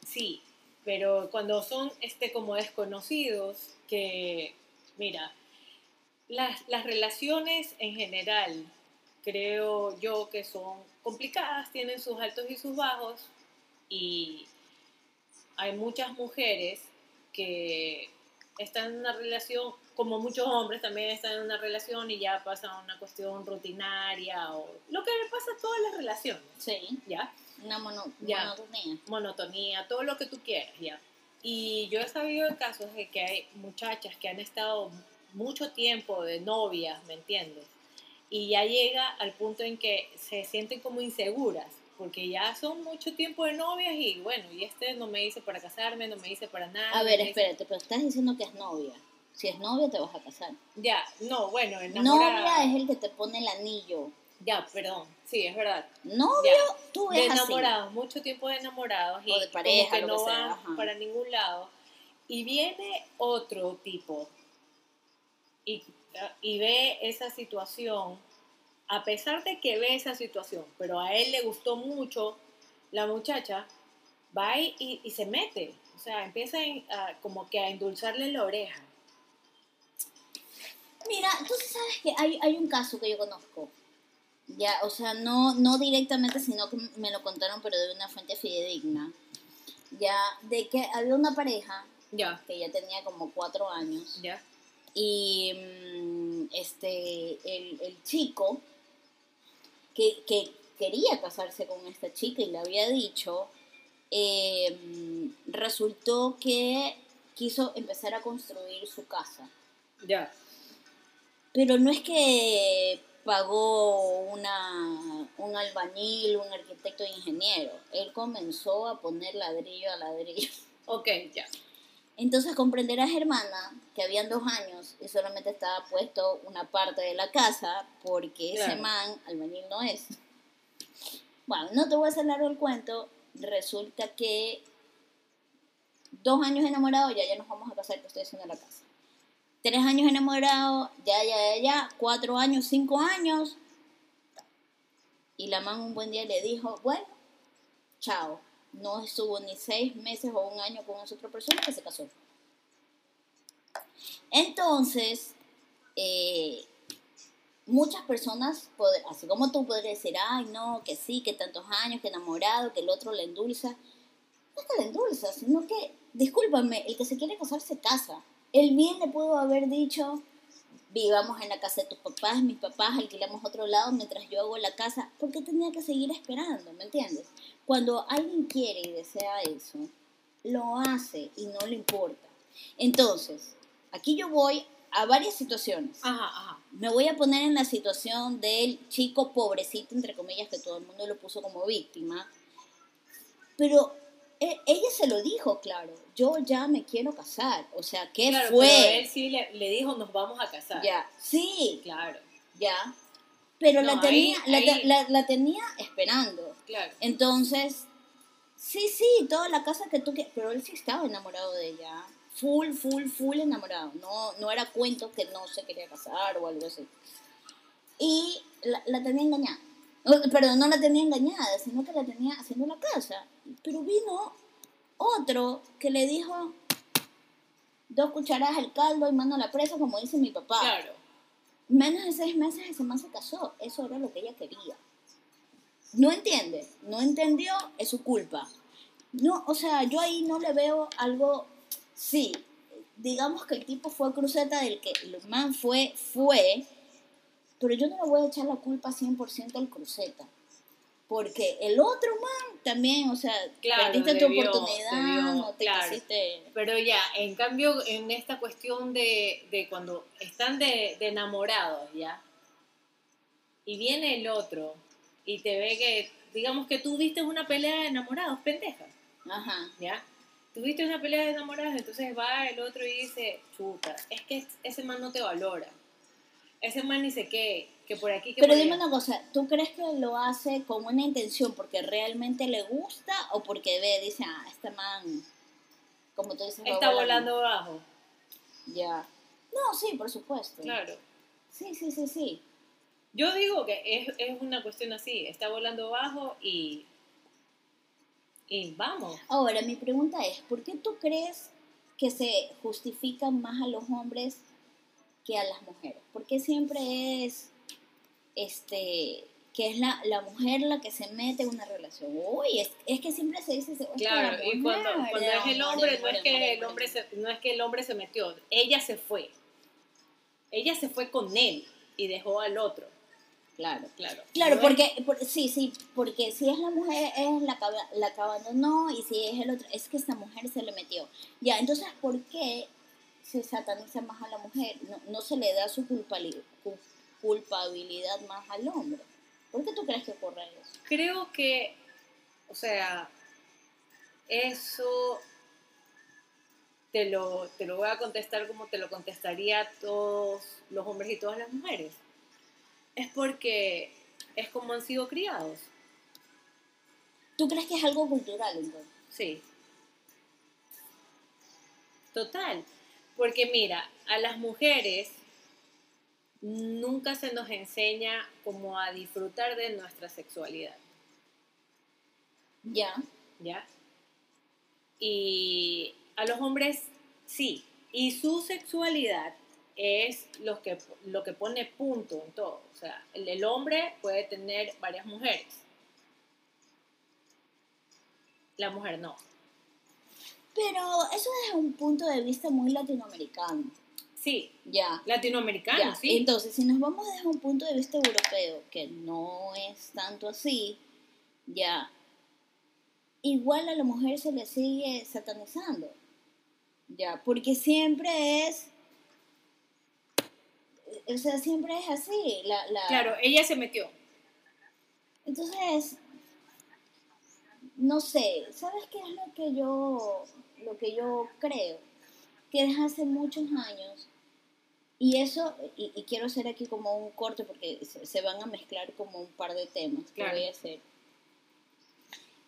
sí, 0.07 0.41
pero 0.85 1.31
cuando 1.31 1.63
son 1.63 1.93
este 2.01 2.33
como 2.33 2.55
desconocidos, 2.55 3.75
que 3.89 4.55
mira, 4.99 5.33
las, 6.29 6.67
las 6.69 6.85
relaciones 6.85 7.75
en 7.79 7.95
general 7.95 8.67
creo 9.23 9.99
yo 10.01 10.29
que 10.31 10.45
son 10.45 10.79
complicadas, 11.03 11.73
tienen 11.73 12.01
sus 12.01 12.21
altos 12.21 12.45
y 12.49 12.57
sus 12.57 12.77
bajos 12.77 13.27
y 13.89 14.47
hay 15.57 15.77
muchas 15.77 16.13
mujeres 16.13 16.81
que 17.33 18.09
están 18.59 18.93
en 18.93 19.01
una 19.01 19.13
relación, 19.13 19.73
como 19.95 20.19
muchos 20.19 20.47
hombres 20.47 20.83
también 20.83 21.11
están 21.11 21.33
en 21.35 21.43
una 21.43 21.57
relación 21.59 22.11
y 22.11 22.19
ya 22.19 22.43
pasa 22.43 22.79
una 22.83 22.99
cuestión 22.99 23.47
rutinaria 23.47 24.53
o 24.55 24.69
lo 24.91 25.05
que 25.05 25.11
le 25.11 25.31
pasa 25.31 25.47
a 25.57 25.61
todas 25.61 25.81
las 25.83 25.97
relaciones, 25.97 26.43
Sí, 26.59 26.99
¿ya? 27.07 27.33
una 27.63 27.79
mono, 27.79 28.05
Ya. 28.21 28.45
monotonía. 28.45 28.97
monotonía, 29.07 29.89
todo 29.89 30.03
lo 30.03 30.17
que 30.19 30.27
tú 30.27 30.39
quieras, 30.41 30.75
¿ya? 30.81 31.01
Y 31.43 31.89
yo 31.91 32.01
he 32.01 32.09
sabido 32.09 32.49
de 32.49 32.57
casos 32.57 32.93
de 32.95 33.09
que 33.09 33.21
hay 33.21 33.47
muchachas 33.57 34.17
que 34.17 34.29
han 34.29 34.41
estado 34.41 34.91
mucho 35.35 35.71
tiempo 35.73 36.25
de 36.25 36.41
novias, 36.41 37.03
¿me 37.07 37.15
entiendes? 37.15 37.65
Y 38.31 38.49
ya 38.49 38.65
llega 38.65 39.09
al 39.09 39.33
punto 39.33 39.63
en 39.63 39.77
que 39.79 40.11
se 40.17 40.45
sienten 40.45 40.81
como 40.81 41.01
inseguras, 41.01 41.67
porque 41.99 42.29
ya 42.29 42.55
son 42.57 42.83
mucho 42.83 43.15
tiempo 43.15 43.45
de 43.45 43.53
novias 43.53 43.93
y 43.95 44.19
bueno, 44.21 44.51
y 44.53 44.65
este 44.65 44.95
no 44.95 45.07
me 45.07 45.21
dice 45.21 45.41
para 45.41 45.61
casarme, 45.61 46.09
no 46.09 46.17
me 46.17 46.29
dice 46.29 46.49
para 46.49 46.67
nada. 46.67 46.91
A 46.99 47.03
ver, 47.05 47.19
me 47.19 47.27
dice- 47.27 47.41
espérate, 47.43 47.65
pero 47.67 47.77
estás 47.79 48.03
diciendo 48.03 48.37
que 48.37 48.45
es 48.45 48.55
novia. 48.55 48.93
Si 49.35 49.49
es 49.49 49.59
novia, 49.59 49.91
te 49.91 49.99
vas 49.99 50.15
a 50.15 50.21
casar. 50.21 50.53
Ya, 50.77 51.05
no, 51.21 51.51
bueno, 51.51 51.81
enamorada. 51.81 52.41
Novia 52.41 52.65
es 52.65 52.75
el 52.81 52.87
que 52.87 52.97
te 52.97 53.09
pone 53.11 53.39
el 53.41 53.49
anillo. 53.49 54.11
Ya, 54.41 54.65
perdón, 54.73 55.09
sí, 55.27 55.47
es 55.47 55.55
verdad. 55.57 55.85
Novio, 56.05 56.53
tú 56.93 57.09
de 57.09 57.25
es 57.27 57.31
así. 57.31 57.41
enamorados, 57.41 57.93
mucho 57.93 58.23
tiempo 58.23 58.49
de 58.49 58.57
enamorados 58.57 59.23
y 59.27 59.31
O 59.33 59.39
de 59.41 59.49
pareja, 59.49 59.89
como 59.89 60.01
que 60.01 60.07
no 60.07 60.17
que 60.19 60.25
sea, 60.31 60.41
van 60.41 60.51
ajá. 60.53 60.77
para 60.77 60.95
ningún 60.95 61.31
lado. 61.31 61.69
Y 62.29 62.45
viene 62.45 63.05
otro 63.19 63.77
tipo 63.83 64.29
y, 65.65 65.83
y 66.41 66.59
ve 66.59 66.99
esa 67.03 67.31
situación, 67.31 68.19
a 68.89 69.03
pesar 69.05 69.43
de 69.45 69.61
que 69.61 69.79
ve 69.79 69.95
esa 69.95 70.15
situación, 70.15 70.65
pero 70.79 71.01
a 71.01 71.13
él 71.15 71.33
le 71.33 71.43
gustó 71.43 71.77
mucho 71.77 72.37
la 72.93 73.07
muchacha, 73.07 73.67
va 74.37 74.59
y, 74.59 74.75
y- 74.79 75.01
y 75.03 75.11
se 75.11 75.27
mete, 75.27 75.75
o 75.97 75.99
sea, 75.99 76.25
empieza 76.25 76.59
a- 76.91 77.15
como 77.23 77.49
que 77.49 77.59
a 77.61 77.69
endulzarle 77.69 78.31
la 78.31 78.45
oreja. 78.45 78.81
Mira, 81.09 81.31
tú 81.47 81.55
sabes 81.55 81.99
que 82.03 82.15
hay, 82.19 82.39
hay 82.43 82.57
un 82.57 82.69
caso 82.69 82.99
que 82.99 83.11
yo 83.11 83.19
conozco. 83.19 83.69
Ya, 84.47 84.73
o 84.83 84.91
sea, 84.91 85.15
no, 85.15 85.55
no 85.55 85.79
directamente, 85.79 86.39
sino 86.39 86.69
que 86.69 86.77
me 86.97 87.11
lo 87.11 87.23
contaron, 87.23 87.63
pero 87.63 87.79
de 87.79 87.95
una 87.95 88.09
fuente 88.09 88.37
fidedigna. 88.37 89.13
Ya, 89.99 90.19
de 90.43 90.69
que 90.69 90.87
había 90.95 91.15
una 91.15 91.35
pareja 91.35 91.87
Ya, 92.11 92.43
que 92.47 92.59
ya 92.59 92.71
tenía 92.71 93.05
como 93.05 93.31
cuatro 93.31 93.71
años 93.71 94.19
ya, 94.23 94.43
y 94.93 95.53
mm, 95.55 96.47
este, 96.53 97.39
el, 97.45 97.81
el 97.81 98.03
chico 98.03 98.61
que, 99.95 100.23
que 100.27 100.51
quería 100.79 101.21
casarse 101.21 101.67
con 101.67 101.87
esta 101.87 102.13
chica 102.13 102.43
y 102.43 102.47
le 102.47 102.59
había 102.59 102.89
dicho, 102.89 103.49
eh, 104.11 105.31
resultó 105.47 106.37
que 106.41 106.97
quiso 107.35 107.73
empezar 107.75 108.15
a 108.15 108.23
construir 108.23 108.87
su 108.87 109.07
casa. 109.07 109.49
ya, 110.07 110.33
Pero 111.55 111.79
no 111.79 111.91
es 111.93 112.01
que 112.01 113.01
pagó 113.25 114.19
una, 114.33 115.29
un 115.39 115.57
albañil, 115.57 116.37
un 116.37 116.53
arquitecto 116.53 117.05
e 117.05 117.11
ingeniero. 117.11 117.73
Él 117.93 118.13
comenzó 118.13 118.89
a 118.89 119.01
poner 119.01 119.37
ladrillo 119.37 119.91
a 119.93 119.97
ladrillo. 119.97 120.51
ok, 120.87 121.09
ya, 121.33 121.47
Entonces 122.17 122.57
comprenderás, 122.57 123.11
hermana, 123.13 123.81
que 123.95 124.03
habían 124.03 124.29
dos 124.29 124.43
años 124.47 124.97
y 125.01 125.07
solamente 125.07 125.51
estaba 125.51 125.85
puesto 125.87 126.41
una 126.45 126.69
parte 126.71 127.03
de 127.03 127.15
la 127.15 127.31
casa 127.31 127.87
porque 128.03 128.55
ese 128.55 128.77
man 128.77 129.21
albañil 129.27 129.65
no 129.71 129.81
es. 129.81 130.09
Bueno, 131.47 131.69
no 131.75 131.87
te 131.87 131.95
voy 131.95 132.07
a 132.07 132.11
hacer 132.11 132.25
largo 132.25 132.49
el 132.49 132.57
cuento. 132.57 133.07
Resulta 133.35 134.09
que 134.15 134.65
dos 136.11 136.43
años 136.43 136.65
enamorados, 136.65 137.15
ya 137.15 137.23
ya 137.27 137.37
nos 137.37 137.47
vamos 137.47 137.71
a 137.71 137.75
casar, 137.75 138.01
que 138.01 138.07
estoy 138.07 138.23
haciendo 138.23 138.49
la 138.49 138.57
casa. 138.57 138.84
Tres 139.65 139.79
años 139.79 140.07
enamorados, 140.07 140.91
ya, 141.07 141.25
ya, 141.25 141.57
ya, 141.57 141.63
ya. 141.63 141.89
Cuatro 141.97 142.37
años, 142.37 142.67
cinco 142.67 142.99
años. 143.01 143.57
Y 145.39 145.47
la 145.47 145.63
man 145.63 145.81
un 145.81 145.95
buen 145.95 146.11
día 146.11 146.27
le 146.27 146.43
dijo, 146.43 146.79
bueno, 146.83 147.07
chao. 147.99 148.41
No 148.75 149.03
estuvo 149.03 149.41
ni 149.41 149.57
seis 149.57 149.97
meses 149.97 150.33
o 150.35 150.49
un 150.49 150.61
año 150.61 150.85
con 150.85 151.03
esa 151.03 151.15
otra 151.15 151.31
persona 151.31 151.63
que 151.63 151.73
se 151.73 151.81
casó. 151.81 152.07
Entonces, 154.31 155.33
eh, 155.97 156.67
muchas 157.65 158.03
personas, 158.03 158.69
así 159.09 159.27
como 159.27 159.51
tú 159.51 159.67
podrías 159.67 159.97
decir, 159.97 160.15
ay, 160.29 160.45
no, 160.53 160.83
que 160.85 160.95
sí, 160.95 161.23
que 161.23 161.33
tantos 161.33 161.65
años, 161.85 162.03
que 162.03 162.09
enamorado, 162.09 162.75
que 162.75 162.81
el 162.81 162.91
otro 162.91 163.13
le 163.13 163.23
endulza. 163.23 163.71
No 163.71 164.61
es 164.61 164.67
que 164.69 164.83
le 164.83 164.89
endulza, 164.89 165.33
sino 165.33 165.67
que, 165.67 165.95
discúlpame, 166.13 166.85
el 166.87 166.99
que 166.99 167.07
se 167.07 167.17
quiere 167.17 167.39
casar 167.39 167.63
se 167.63 167.79
casa. 167.79 168.23
El 168.55 168.77
bien 168.77 169.01
le 169.01 169.09
puedo 169.09 169.37
haber 169.37 169.69
dicho, 169.69 170.23
vivamos 170.91 171.43
en 171.43 171.49
la 171.49 171.59
casa 171.59 171.83
de 171.83 171.89
tus 171.89 171.99
papás, 171.99 172.41
mis 172.41 172.57
papás, 172.57 172.97
alquilamos 172.97 173.45
otro 173.45 173.67
lado 173.67 173.91
mientras 173.91 174.31
yo 174.31 174.43
hago 174.43 174.57
la 174.59 174.73
casa, 174.77 175.11
porque 175.19 175.43
tenía 175.43 175.73
que 175.73 175.83
seguir 175.83 176.13
esperando, 176.13 176.73
¿me 176.75 176.85
entiendes? 176.85 177.27
Cuando 177.67 178.09
alguien 178.09 178.45
quiere 178.45 178.81
y 178.83 178.93
desea 178.93 179.43
eso, 179.43 179.81
lo 180.45 180.79
hace 180.79 181.33
y 181.37 181.47
no 181.47 181.67
le 181.67 181.75
importa. 181.75 182.29
Entonces, 182.79 183.57
aquí 183.91 184.15
yo 184.17 184.29
voy 184.29 184.65
a 184.93 185.05
varias 185.05 185.35
situaciones. 185.35 185.99
Ajá, 186.03 186.25
ajá. 186.25 186.61
Me 186.71 186.91
voy 186.91 187.09
a 187.09 187.17
poner 187.17 187.43
en 187.43 187.55
la 187.55 187.65
situación 187.65 188.41
del 188.41 188.89
chico 188.89 189.33
pobrecito, 189.33 189.97
entre 189.97 190.15
comillas, 190.15 190.49
que 190.49 190.61
todo 190.61 190.79
el 190.79 190.87
mundo 190.87 191.09
lo 191.09 191.19
puso 191.19 191.43
como 191.43 191.67
víctima. 191.67 192.31
Pero 193.57 193.97
e- 194.39 194.61
ella 194.65 194.91
se 194.97 195.09
lo 195.09 195.21
dijo, 195.25 195.59
claro, 195.59 196.04
yo 196.17 196.39
ya 196.39 196.67
me 196.69 196.85
quiero 196.85 197.13
casar. 197.15 197.67
O 197.75 197.83
sea, 197.83 198.11
¿qué 198.13 198.31
Claro, 198.31 198.51
fue? 198.51 198.67
pero 198.69 198.99
él 199.01 199.09
sí 199.09 199.31
le, 199.31 199.53
le 199.55 199.71
dijo, 199.71 199.95
nos 199.97 200.13
vamos 200.13 200.39
a 200.41 200.51
casar. 200.51 200.83
Ya, 200.83 201.07
sí, 201.21 201.81
Claro, 201.83 202.19
ya. 202.59 202.77
Pero 203.59 203.83
la, 203.83 204.01
tenía, 204.01 204.37
ahí- 204.45 204.51
la, 204.51 204.59
ahí- 204.59 204.85
la- 204.85 205.09
la 205.09 205.27
tenía 205.27 205.63
esperando. 205.79 206.55
claro. 206.67 206.93
Entonces, 207.01 207.85
sí, 208.57 208.89
sí, 208.89 209.27
toda 209.31 209.49
la 209.49 209.65
casa 209.65 209.85
que 209.91 210.01
tú 210.01 210.13
quieras. 210.13 210.33
Pero 210.35 210.51
él 210.51 210.63
sí 210.63 210.73
estaba 210.73 211.07
enamorado 211.07 211.53
de 211.55 211.69
ella. 211.69 212.05
Full, 212.35 212.73
full, 212.75 213.07
full 213.09 213.39
enamorado. 213.41 213.93
No, 214.01 214.33
no 214.35 214.51
era 214.51 214.67
cuento 214.67 215.13
que 215.13 215.25
no 215.27 215.47
se 215.49 215.63
quería 215.65 215.89
casar 215.89 216.37
o 216.39 216.49
algo 216.49 216.67
así. 216.67 216.87
Y 217.99 218.43
la, 218.65 218.83
la 218.87 219.03
tenía 219.03 219.23
engañada. 219.23 219.59
Perdón, 220.31 220.59
no 220.59 220.67
la 220.69 220.79
tenía 220.81 221.03
engañada, 221.05 221.47
sino 221.63 221.85
que 221.85 221.93
la 221.93 222.05
tenía 222.05 222.35
haciendo 222.35 222.67
la 222.67 222.77
casa. 222.77 223.25
Pero 223.63 223.81
vino 223.83 224.35
otro 224.97 225.63
que 225.79 225.91
le 225.91 226.07
dijo 226.07 226.53
dos 227.89 228.11
cucharadas 228.11 228.59
al 228.59 228.73
caldo 228.73 229.09
y 229.09 229.13
mano 229.13 229.35
a 229.35 229.39
la 229.39 229.51
presa, 229.51 229.79
como 229.79 230.01
dice 230.01 230.19
mi 230.19 230.31
papá. 230.31 230.61
Claro. 230.61 230.93
Menos 231.69 232.05
de 232.05 232.13
seis 232.13 232.37
meses 232.37 232.69
ese 232.69 232.83
man 232.83 232.99
se 232.99 233.09
casó. 233.09 233.55
Eso 233.59 233.87
era 233.87 233.99
lo 233.99 234.13
que 234.13 234.21
ella 234.21 234.35
quería. 234.35 234.77
No 235.93 236.11
entiende, 236.11 236.69
no 236.83 237.01
entendió, 237.01 237.53
es 237.79 237.89
su 237.89 238.03
culpa. 238.03 238.49
No, 239.13 239.45
o 239.47 239.55
sea, 239.55 239.85
yo 239.85 240.01
ahí 240.01 240.23
no 240.23 240.39
le 240.41 240.53
veo 240.53 240.89
algo. 240.99 241.47
Sí, 241.95 242.33
digamos 242.97 243.47
que 243.47 243.55
el 243.55 243.65
tipo 243.65 243.91
fue 243.91 244.13
cruceta 244.13 244.61
del 244.61 244.81
que 244.81 244.93
el 245.03 245.17
man 245.29 245.55
fue, 245.55 245.95
fue, 246.13 246.67
pero 247.61 247.75
yo 247.75 247.87
no 247.89 247.97
le 247.97 248.11
voy 248.11 248.23
a 248.23 248.27
echar 248.27 248.47
la 248.47 248.57
culpa 248.57 248.91
100% 248.91 249.57
al 249.57 249.69
cruceta. 249.69 250.27
Porque 251.15 251.59
el 251.61 251.79
otro 251.79 252.11
man 252.21 252.59
también, 252.65 253.09
o 253.09 253.15
sea, 253.15 253.33
Claro, 253.63 253.85
perdiste 253.93 254.15
tu 254.17 254.25
debió- 254.27 254.49
oportunidad, 254.51 254.91
debió, 254.91 255.23
no 255.35 255.55
te 255.55 255.65
claro. 255.65 255.89
quisiste. 255.89 256.43
Pero 256.53 256.77
ya, 256.77 257.01
en 257.15 257.37
cambio, 257.37 257.77
en 257.87 258.11
esta 258.11 258.41
cuestión 258.41 258.93
de, 258.93 259.47
de 259.53 259.69
cuando 259.69 260.09
están 260.19 260.59
de, 260.59 260.97
de 260.99 261.07
enamorados, 261.07 261.89
¿ya? 261.95 262.21
Y 263.65 263.79
viene 263.79 264.17
el 264.21 264.27
otro 264.27 264.75
y 265.25 265.39
te 265.41 265.57
ve 265.57 265.79
que, 265.79 266.11
digamos 266.35 266.67
que 266.67 266.81
tú 266.81 266.99
viste 266.99 267.23
una 267.23 267.47
pelea 267.47 267.83
de 267.83 267.87
enamorados, 267.87 268.41
pendeja, 268.41 268.85
Ajá. 269.31 269.57
¿ya? 269.79 270.05
Tuviste 270.53 270.85
una 270.85 271.01
pelea 271.01 271.27
de 271.27 271.31
enamorados, 271.31 271.75
entonces 271.77 272.19
va 272.19 272.49
el 272.49 272.59
otro 272.59 272.85
y 272.85 272.93
dice, 273.03 273.39
chuta, 273.57 273.95
es 274.11 274.21
que 274.23 274.45
ese 274.65 274.83
man 274.83 275.01
no 275.01 275.13
te 275.13 275.21
valora. 275.21 275.69
Ese 276.61 276.83
man 276.83 277.03
ni 277.03 277.13
sé 277.13 277.29
qué, 277.29 277.69
que 277.87 277.97
por 277.97 278.11
aquí, 278.11 278.35
que 278.35 278.41
Pero 278.41 278.53
por 278.53 278.63
dime 278.63 278.75
allá. 278.75 278.85
una 278.87 278.91
cosa, 278.91 279.23
¿tú 279.33 279.47
crees 279.47 279.71
que 279.71 279.83
lo 279.99 280.17
hace 280.17 280.65
con 280.65 280.85
una 280.87 281.03
intención 281.03 281.53
porque 281.55 281.83
realmente 281.83 282.47
le 282.49 282.63
gusta 282.63 283.13
o 283.33 283.43
porque 283.43 283.81
ve, 283.81 284.01
dice, 284.05 284.25
ah, 284.27 284.45
este 284.51 284.71
man, 284.71 285.23
como 286.17 286.37
tú 286.37 286.45
dices, 286.45 286.63
Está 286.65 286.93
volando 286.93 287.39
bajo, 287.39 287.81
Ya. 288.67 289.07
No, 289.53 289.75
sí, 289.79 289.97
por 289.97 290.11
supuesto. 290.11 290.63
claro. 290.63 290.95
Sí, 291.51 291.75
sí, 291.75 291.91
sí, 291.93 292.09
sí. 292.09 292.43
Yo 293.13 293.33
digo 293.33 293.65
que 293.65 293.81
es, 293.85 294.09
es 294.19 294.41
una 294.41 294.63
cuestión 294.63 294.93
así, 294.93 295.27
está 295.27 295.49
volando 295.49 295.91
bajo 295.91 296.37
y, 296.43 296.85
y 298.49 298.73
vamos. 298.75 299.17
Ahora, 299.29 299.63
mi 299.63 299.77
pregunta 299.77 300.19
es, 300.27 300.41
¿por 300.49 300.65
qué 300.65 300.75
tú 300.75 300.97
crees 301.01 301.51
que 301.97 302.11
se 302.11 302.51
justifican 302.63 303.41
más 303.41 303.63
a 303.63 303.69
los 303.69 303.85
hombres 303.85 304.39
que 305.25 305.39
a 305.39 305.45
las 305.45 305.63
mujeres? 305.63 306.03
¿Por 306.13 306.25
qué 306.27 306.41
siempre 306.41 307.25
es, 307.25 307.51
este, 308.37 309.25
que 309.53 309.71
es 309.71 309.79
la, 309.79 310.01
la 310.05 310.21
mujer 310.23 310.61
la 310.63 310.81
que 310.81 310.91
se 310.91 311.09
mete 311.13 311.45
en 311.45 311.51
una 311.51 311.65
relación? 311.65 312.11
Uy, 312.15 312.61
es, 312.61 312.71
es 312.87 313.01
que 313.01 313.13
siempre 313.13 313.41
se 313.43 313.53
dice... 313.53 313.73
"Es 313.73 313.79
que 313.79 313.87
Claro, 314.05 314.37
la 314.39 314.45
y 314.45 314.61
cuando, 314.63 314.91
cuando 315.11 315.19
es 315.21 315.47
el 315.47 315.63
hombre, 315.63 315.99
no 316.01 316.09
es 316.09 316.23
que 316.23 316.53
el 316.55 316.65
hombre 316.65 316.87
amor". 316.89 317.07
se, 317.11 317.17
no 317.17 317.31
es 317.31 317.39
que 317.41 317.53
el 317.53 317.61
hombre 317.61 317.83
se 317.83 317.95
metió, 317.95 318.35
ella 318.51 318.81
se 318.81 318.97
fue. 318.97 319.31
Ella 320.51 320.75
se 320.75 320.89
fue 320.89 321.11
con 321.11 321.37
él 321.37 321.67
y 321.97 322.07
dejó 322.07 322.41
al 322.41 322.59
otro. 322.59 322.87
Claro. 323.57 323.87
Claro. 323.97 324.21
Claro, 324.33 324.61
porque, 324.61 324.91
por- 325.07 325.25
sí, 325.25 325.49
sí, 325.49 325.73
porque 325.95 326.33
si 326.33 326.49
es 326.49 326.59
la 326.59 326.71
mujer, 326.71 327.13
es 327.17 327.43
la 327.43 327.57
que, 327.57 327.99
la 327.99 328.13
que 328.13 328.21
abandonó, 328.21 328.91
y 328.91 329.01
si 329.03 329.27
es 329.27 329.41
el 329.41 329.51
otro, 329.51 329.67
es 329.73 329.89
que 329.89 329.97
esta 329.97 330.15
mujer 330.17 330.49
se 330.49 330.63
le 330.63 330.73
metió. 330.73 331.09
Ya, 331.41 331.59
entonces, 331.61 331.87
¿por 332.01 332.21
qué 332.25 332.67
se 333.23 333.45
sataniza 333.45 334.01
más 334.01 334.21
a 334.23 334.29
la 334.29 334.39
mujer? 334.39 334.77
No, 334.89 334.99
no 335.09 335.21
se 335.21 335.37
le 335.37 335.53
da 335.55 335.69
su 335.69 335.87
culpali- 335.87 336.43
cu- 336.65 336.77
culpabilidad 337.25 338.21
más 338.29 338.49
al 338.51 338.69
hombre. 338.69 339.01
¿Por 339.51 339.65
qué 339.65 339.73
tú 339.73 339.87
crees 339.87 340.05
que 340.05 340.11
ocurre 340.11 340.43
eso? 340.43 340.79
creo 340.85 341.33
que, 341.33 341.75
o 342.49 342.55
sea, 342.55 343.09
eso 344.29 345.19
te 346.93 347.09
lo, 347.09 347.49
te 347.57 347.65
lo 347.65 347.79
voy 347.79 347.89
a 347.89 347.97
contestar 347.97 348.47
como 348.47 348.67
te 348.67 348.77
lo 348.77 348.91
contestaría 348.91 349.63
a 349.63 349.71
todos 349.81 350.45
los 350.69 350.87
hombres 350.87 351.13
y 351.13 351.17
todas 351.17 351.39
las 351.39 351.51
mujeres. 351.51 351.95
Es 352.95 353.11
porque 353.15 353.95
es 354.37 354.51
como 354.51 354.75
han 354.75 354.83
sido 354.83 355.09
criados. 355.09 355.61
¿Tú 357.39 357.49
crees 357.49 357.67
que 357.67 357.77
es 357.77 357.85
algo 357.85 358.07
cultural 358.07 358.59
entonces? 358.59 358.93
Sí. 359.09 359.43
Total. 362.13 362.63
Porque 363.17 363.47
mira, 363.47 363.89
a 364.09 364.19
las 364.19 364.37
mujeres 364.37 365.11
nunca 366.45 367.15
se 367.15 367.33
nos 367.33 367.49
enseña 367.49 368.29
como 368.45 368.79
a 368.79 368.93
disfrutar 368.93 369.57
de 369.57 369.77
nuestra 369.77 370.11
sexualidad. 370.11 370.77
Ya. 372.63 372.95
¿ya? 373.41 373.67
Y 374.99 375.95
a 376.17 376.27
los 376.27 376.39
hombres 376.41 376.83
sí, 377.27 377.65
y 377.93 378.11
su 378.11 378.43
sexualidad 378.43 379.35
es 379.77 380.29
lo 380.41 380.61
que, 380.61 380.77
lo 381.07 381.25
que 381.25 381.33
pone 381.33 381.65
punto 381.65 382.23
en 382.25 382.33
todo. 382.33 382.61
O 382.75 382.77
sea, 382.77 383.05
el, 383.15 383.27
el 383.27 383.43
hombre 383.45 383.95
puede 384.03 384.25
tener 384.25 384.75
varias 384.81 385.07
mujeres, 385.07 385.47
la 388.59 388.71
mujer 388.71 388.99
no. 388.99 389.17
Pero 390.55 390.81
eso 391.13 391.31
desde 391.47 391.59
un 391.59 391.73
punto 391.73 392.07
de 392.07 392.21
vista 392.21 392.51
muy 392.51 392.71
latinoamericano. 392.71 393.65
Sí, 394.25 394.51
Ya. 394.65 395.03
latinoamericano, 395.05 395.79
Ya, 395.79 395.95
sí. 395.95 396.17
Entonces, 396.17 396.55
si 396.55 396.65
nos 396.65 396.81
vamos 396.81 397.07
desde 397.15 397.29
un 397.29 397.39
punto 397.41 397.67
de 397.67 397.75
vista 397.75 397.99
europeo, 397.99 398.63
que 398.71 398.87
no 398.87 399.55
es 399.55 399.91
tanto 399.95 400.27
así, 400.31 400.79
ya, 401.47 401.91
igual 403.21 403.69
a 403.69 403.75
la 403.75 403.85
mujer 403.85 404.19
se 404.19 404.33
le 404.33 404.47
sigue 404.47 405.05
satanizando, 405.05 405.93
ya, 406.89 407.21
porque 407.23 407.55
siempre 407.55 408.49
es, 408.49 408.69
o 411.07 411.19
sea, 411.19 411.39
siempre 411.39 411.79
es 411.79 411.91
así, 411.91 412.43
la, 412.47 412.67
la, 412.71 412.87
Claro, 412.89 413.17
ella 413.23 413.45
se 413.45 413.57
metió. 413.57 413.91
entonces, 415.27 415.99
no 417.77 418.01
sé, 418.01 418.47
¿sabes 418.53 418.85
qué 418.91 419.01
es 419.01 419.09
lo 419.11 419.35
que 419.35 419.55
yo, 419.55 420.25
lo 420.65 420.79
que 420.79 420.95
yo 420.97 421.29
creo? 421.41 421.79
Que 422.51 422.67
desde 422.67 422.85
hace 422.85 423.05
muchos 423.05 423.45
años, 423.53 424.09
y 424.99 425.21
eso, 425.21 425.55
y, 425.77 425.93
y 425.95 426.03
quiero 426.05 426.27
hacer 426.27 426.47
aquí 426.49 426.67
como 426.67 426.97
un 426.97 427.11
corte 427.13 427.45
porque 427.45 427.79
se, 427.85 428.07
se 428.07 428.21
van 428.21 428.43
a 428.43 428.47
mezclar 428.47 428.93
como 428.95 429.21
un 429.21 429.29
par 429.29 429.55
de 429.55 429.67
temas 429.67 430.07
que 430.07 430.23
Claro. 430.23 430.37
voy 430.37 430.47
a 430.47 430.51
hacer. 430.51 430.81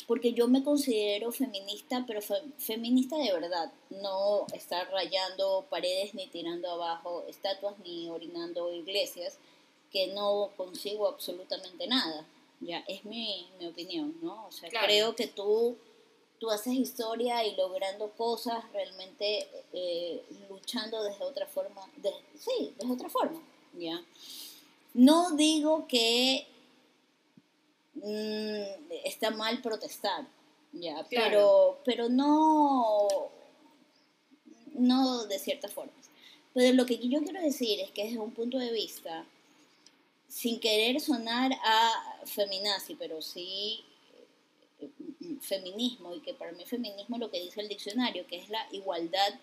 Porque 0.06 0.32
yo 0.32 0.46
me 0.46 0.62
considero 0.62 1.32
feminista, 1.32 2.04
pero 2.06 2.22
fe- 2.22 2.42
feminista 2.58 3.16
de 3.16 3.32
verdad. 3.32 3.72
No 3.90 4.46
estar 4.54 4.88
rayando 4.92 5.66
paredes 5.68 6.14
ni 6.14 6.28
tirando 6.28 6.70
abajo 6.70 7.24
estatuas 7.28 7.76
ni 7.80 8.08
orinando 8.08 8.72
iglesias, 8.72 9.38
que 9.90 10.06
no 10.08 10.50
consigo 10.56 11.08
absolutamente 11.08 11.88
nada. 11.88 12.24
Ya, 12.60 12.84
es 12.86 13.04
mi, 13.04 13.48
mi 13.58 13.66
opinión, 13.66 14.16
¿no? 14.22 14.46
O 14.46 14.52
sea, 14.52 14.68
Claro. 14.70 14.86
creo 14.86 15.16
que 15.16 15.26
tú 15.26 15.76
tú 16.38 16.50
haces 16.50 16.74
historia 16.74 17.44
y 17.44 17.56
logrando 17.56 18.10
cosas, 18.12 18.64
realmente 18.72 19.48
eh, 19.72 20.22
luchando 20.48 21.02
desde 21.02 21.24
otra 21.24 21.46
forma, 21.46 21.82
de, 21.96 22.12
sí, 22.38 22.74
desde 22.78 22.92
otra 22.92 23.08
forma, 23.08 23.40
¿ya? 23.74 24.02
No 24.94 25.32
digo 25.32 25.86
que 25.86 26.46
mm, 27.94 28.92
está 29.04 29.30
mal 29.30 29.60
protestar, 29.62 30.26
¿ya? 30.72 31.04
Claro. 31.04 31.08
Pero, 31.08 31.78
pero 31.84 32.08
no, 32.08 33.08
no 34.74 35.24
de 35.26 35.38
ciertas 35.38 35.72
formas. 35.72 36.10
Pero 36.54 36.74
lo 36.74 36.86
que 36.86 36.96
yo 36.98 37.22
quiero 37.22 37.40
decir 37.40 37.80
es 37.80 37.90
que 37.90 38.04
desde 38.04 38.18
un 38.18 38.32
punto 38.32 38.58
de 38.58 38.72
vista, 38.72 39.26
sin 40.28 40.58
querer 40.58 41.00
sonar 41.00 41.52
a 41.64 42.20
feminazi, 42.24 42.94
pero 42.94 43.20
sí 43.20 43.84
feminismo, 45.40 46.14
y 46.14 46.20
que 46.20 46.34
para 46.34 46.52
mí 46.52 46.64
feminismo 46.64 47.16
es 47.16 47.20
lo 47.20 47.30
que 47.30 47.40
dice 47.40 47.60
el 47.60 47.68
diccionario, 47.68 48.26
que 48.26 48.36
es 48.36 48.48
la 48.48 48.66
igualdad 48.72 49.34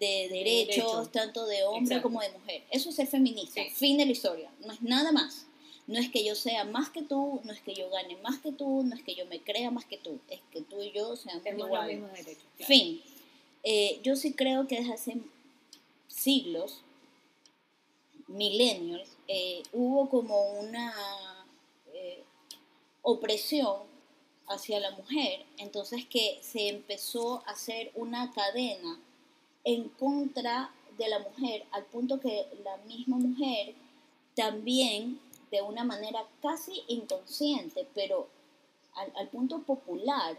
de 0.00 0.28
derechos, 0.30 0.76
Derecho. 0.76 1.10
tanto 1.12 1.46
de 1.46 1.62
hombre 1.64 1.94
Exacto. 1.96 2.02
como 2.02 2.20
de 2.20 2.30
mujer. 2.30 2.62
Eso 2.70 2.90
es 2.90 2.96
ser 2.96 3.06
feminista, 3.06 3.62
Sí. 3.62 3.70
fin 3.70 3.96
de 3.98 4.06
la 4.06 4.12
historia, 4.12 4.50
no 4.66 4.72
es 4.72 4.82
nada 4.82 5.12
más. 5.12 5.46
No 5.86 5.98
es 5.98 6.10
que 6.10 6.24
yo 6.24 6.34
sea 6.36 6.64
más 6.64 6.90
que 6.90 7.02
tú, 7.02 7.40
no 7.44 7.52
es 7.52 7.60
que 7.60 7.74
yo 7.74 7.90
gane 7.90 8.16
más 8.18 8.38
que 8.38 8.52
tú, 8.52 8.82
no 8.84 8.94
es 8.94 9.02
que 9.02 9.14
yo 9.16 9.26
me 9.26 9.40
crea 9.40 9.70
más 9.70 9.84
que 9.84 9.98
tú, 9.98 10.18
es 10.30 10.40
que 10.52 10.60
tú 10.62 10.80
y 10.82 10.92
yo 10.92 11.16
seamos 11.16 11.42
Tenemos 11.42 11.68
los 11.68 11.76
iguales. 11.76 11.98
mismos 12.00 12.12
derechos. 12.18 12.44
claro. 12.56 12.66
Fin. 12.68 13.02
Eh, 13.64 14.00
yo 14.02 14.16
sí 14.16 14.32
creo 14.32 14.66
que 14.66 14.76
desde 14.80 14.92
hace 14.94 15.16
siglos, 16.08 16.82
milenios, 18.28 19.08
eh, 19.28 19.62
hubo 19.72 20.08
como 20.08 20.52
una 20.60 20.94
eh, 21.94 22.22
opresión 23.02 23.78
hacia 24.52 24.80
la 24.80 24.90
mujer, 24.92 25.44
entonces 25.58 26.06
que 26.06 26.38
se 26.42 26.68
empezó 26.68 27.42
a 27.46 27.52
hacer 27.52 27.90
una 27.94 28.30
cadena 28.32 28.98
en 29.64 29.88
contra 29.88 30.70
de 30.98 31.08
la 31.08 31.18
mujer, 31.18 31.64
al 31.72 31.84
punto 31.86 32.20
que 32.20 32.46
la 32.64 32.76
misma 32.78 33.16
mujer 33.16 33.74
también, 34.34 35.20
de 35.50 35.62
una 35.62 35.84
manera 35.84 36.24
casi 36.40 36.82
inconsciente, 36.88 37.86
pero 37.94 38.28
al, 38.94 39.12
al 39.16 39.28
punto 39.28 39.58
popular, 39.60 40.38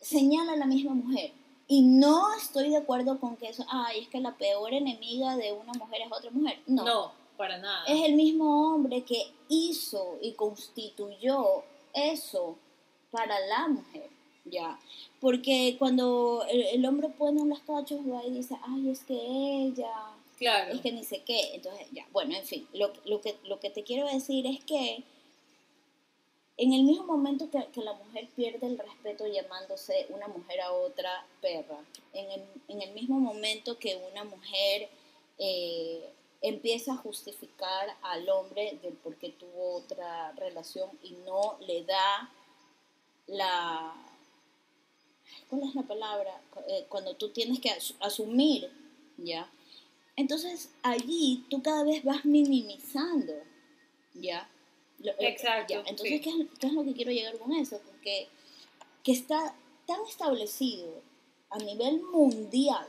señala 0.00 0.52
a 0.52 0.56
la 0.56 0.66
misma 0.66 0.94
mujer. 0.94 1.32
Y 1.66 1.82
no 1.82 2.34
estoy 2.34 2.70
de 2.70 2.78
acuerdo 2.78 3.20
con 3.20 3.36
que 3.36 3.48
eso, 3.48 3.64
ay, 3.68 4.00
es 4.00 4.08
que 4.08 4.20
la 4.20 4.36
peor 4.36 4.72
enemiga 4.72 5.36
de 5.36 5.52
una 5.52 5.72
mujer 5.74 6.02
es 6.06 6.12
otra 6.12 6.30
mujer. 6.30 6.60
No. 6.66 6.84
No, 6.84 7.12
para 7.36 7.58
nada. 7.58 7.84
Es 7.86 8.04
el 8.04 8.14
mismo 8.14 8.72
hombre 8.72 9.02
que 9.02 9.32
hizo 9.48 10.16
y 10.22 10.32
constituyó 10.32 11.64
eso 12.12 12.56
para 13.10 13.38
la 13.46 13.68
mujer, 13.68 14.08
¿ya? 14.44 14.78
Porque 15.20 15.76
cuando 15.78 16.44
el, 16.48 16.62
el 16.62 16.86
hombre 16.86 17.08
pone 17.08 17.44
los 17.44 17.60
cachos, 17.60 18.00
va 18.00 18.24
y 18.24 18.30
dice, 18.32 18.56
ay, 18.66 18.90
es 18.90 19.00
que 19.00 19.14
ella, 19.14 19.92
Claro. 20.38 20.72
es 20.72 20.80
que 20.80 20.92
ni 20.92 21.04
sé 21.04 21.22
qué. 21.24 21.54
Entonces, 21.54 21.86
ya, 21.92 22.06
bueno, 22.12 22.34
en 22.36 22.44
fin, 22.44 22.66
lo, 22.72 22.92
lo, 23.06 23.20
que, 23.20 23.36
lo 23.44 23.58
que 23.60 23.70
te 23.70 23.82
quiero 23.82 24.06
decir 24.06 24.46
es 24.46 24.62
que 24.64 25.02
en 26.56 26.72
el 26.72 26.82
mismo 26.82 27.04
momento 27.04 27.50
que, 27.50 27.66
que 27.72 27.82
la 27.82 27.92
mujer 27.94 28.28
pierde 28.34 28.66
el 28.66 28.78
respeto 28.78 29.26
llamándose 29.26 30.06
una 30.10 30.26
mujer 30.28 30.60
a 30.60 30.72
otra 30.72 31.24
perra, 31.40 31.78
en 32.12 32.30
el, 32.32 32.42
en 32.68 32.82
el 32.82 32.92
mismo 32.94 33.18
momento 33.20 33.78
que 33.78 33.96
una 34.12 34.24
mujer 34.24 34.88
eh, 35.38 36.08
empieza 36.40 36.92
a 36.92 36.96
justificar 36.96 37.96
al 38.02 38.28
hombre 38.28 38.78
del 38.82 38.94
por 38.94 39.16
qué 39.16 39.30
tuvo 39.30 39.76
otra 39.76 40.32
relación 40.32 40.90
y 41.02 41.12
no 41.26 41.58
le 41.60 41.84
da 41.84 42.30
la... 43.26 43.94
¿Cuál 45.50 45.62
es 45.68 45.74
la 45.74 45.82
palabra? 45.82 46.40
Eh, 46.68 46.86
cuando 46.88 47.14
tú 47.16 47.30
tienes 47.30 47.60
que 47.60 47.70
as- 47.70 47.94
asumir, 48.00 48.70
¿ya? 49.16 49.50
Entonces 50.16 50.70
allí 50.82 51.44
tú 51.50 51.62
cada 51.62 51.84
vez 51.84 52.02
vas 52.04 52.24
minimizando, 52.24 53.32
¿ya? 54.14 54.48
Lo- 55.00 55.12
eh, 55.12 55.28
Exacto, 55.28 55.74
ya. 55.74 55.80
Entonces, 55.80 56.08
sí. 56.08 56.20
¿qué, 56.20 56.30
es, 56.30 56.58
qué 56.58 56.66
es 56.66 56.72
lo 56.72 56.84
que 56.84 56.94
quiero 56.94 57.10
llegar 57.12 57.38
con 57.38 57.52
eso? 57.52 57.80
Porque 57.86 58.28
que 59.04 59.12
está 59.12 59.54
tan 59.86 60.00
establecido 60.06 61.02
a 61.50 61.58
nivel 61.58 62.00
mundial, 62.02 62.86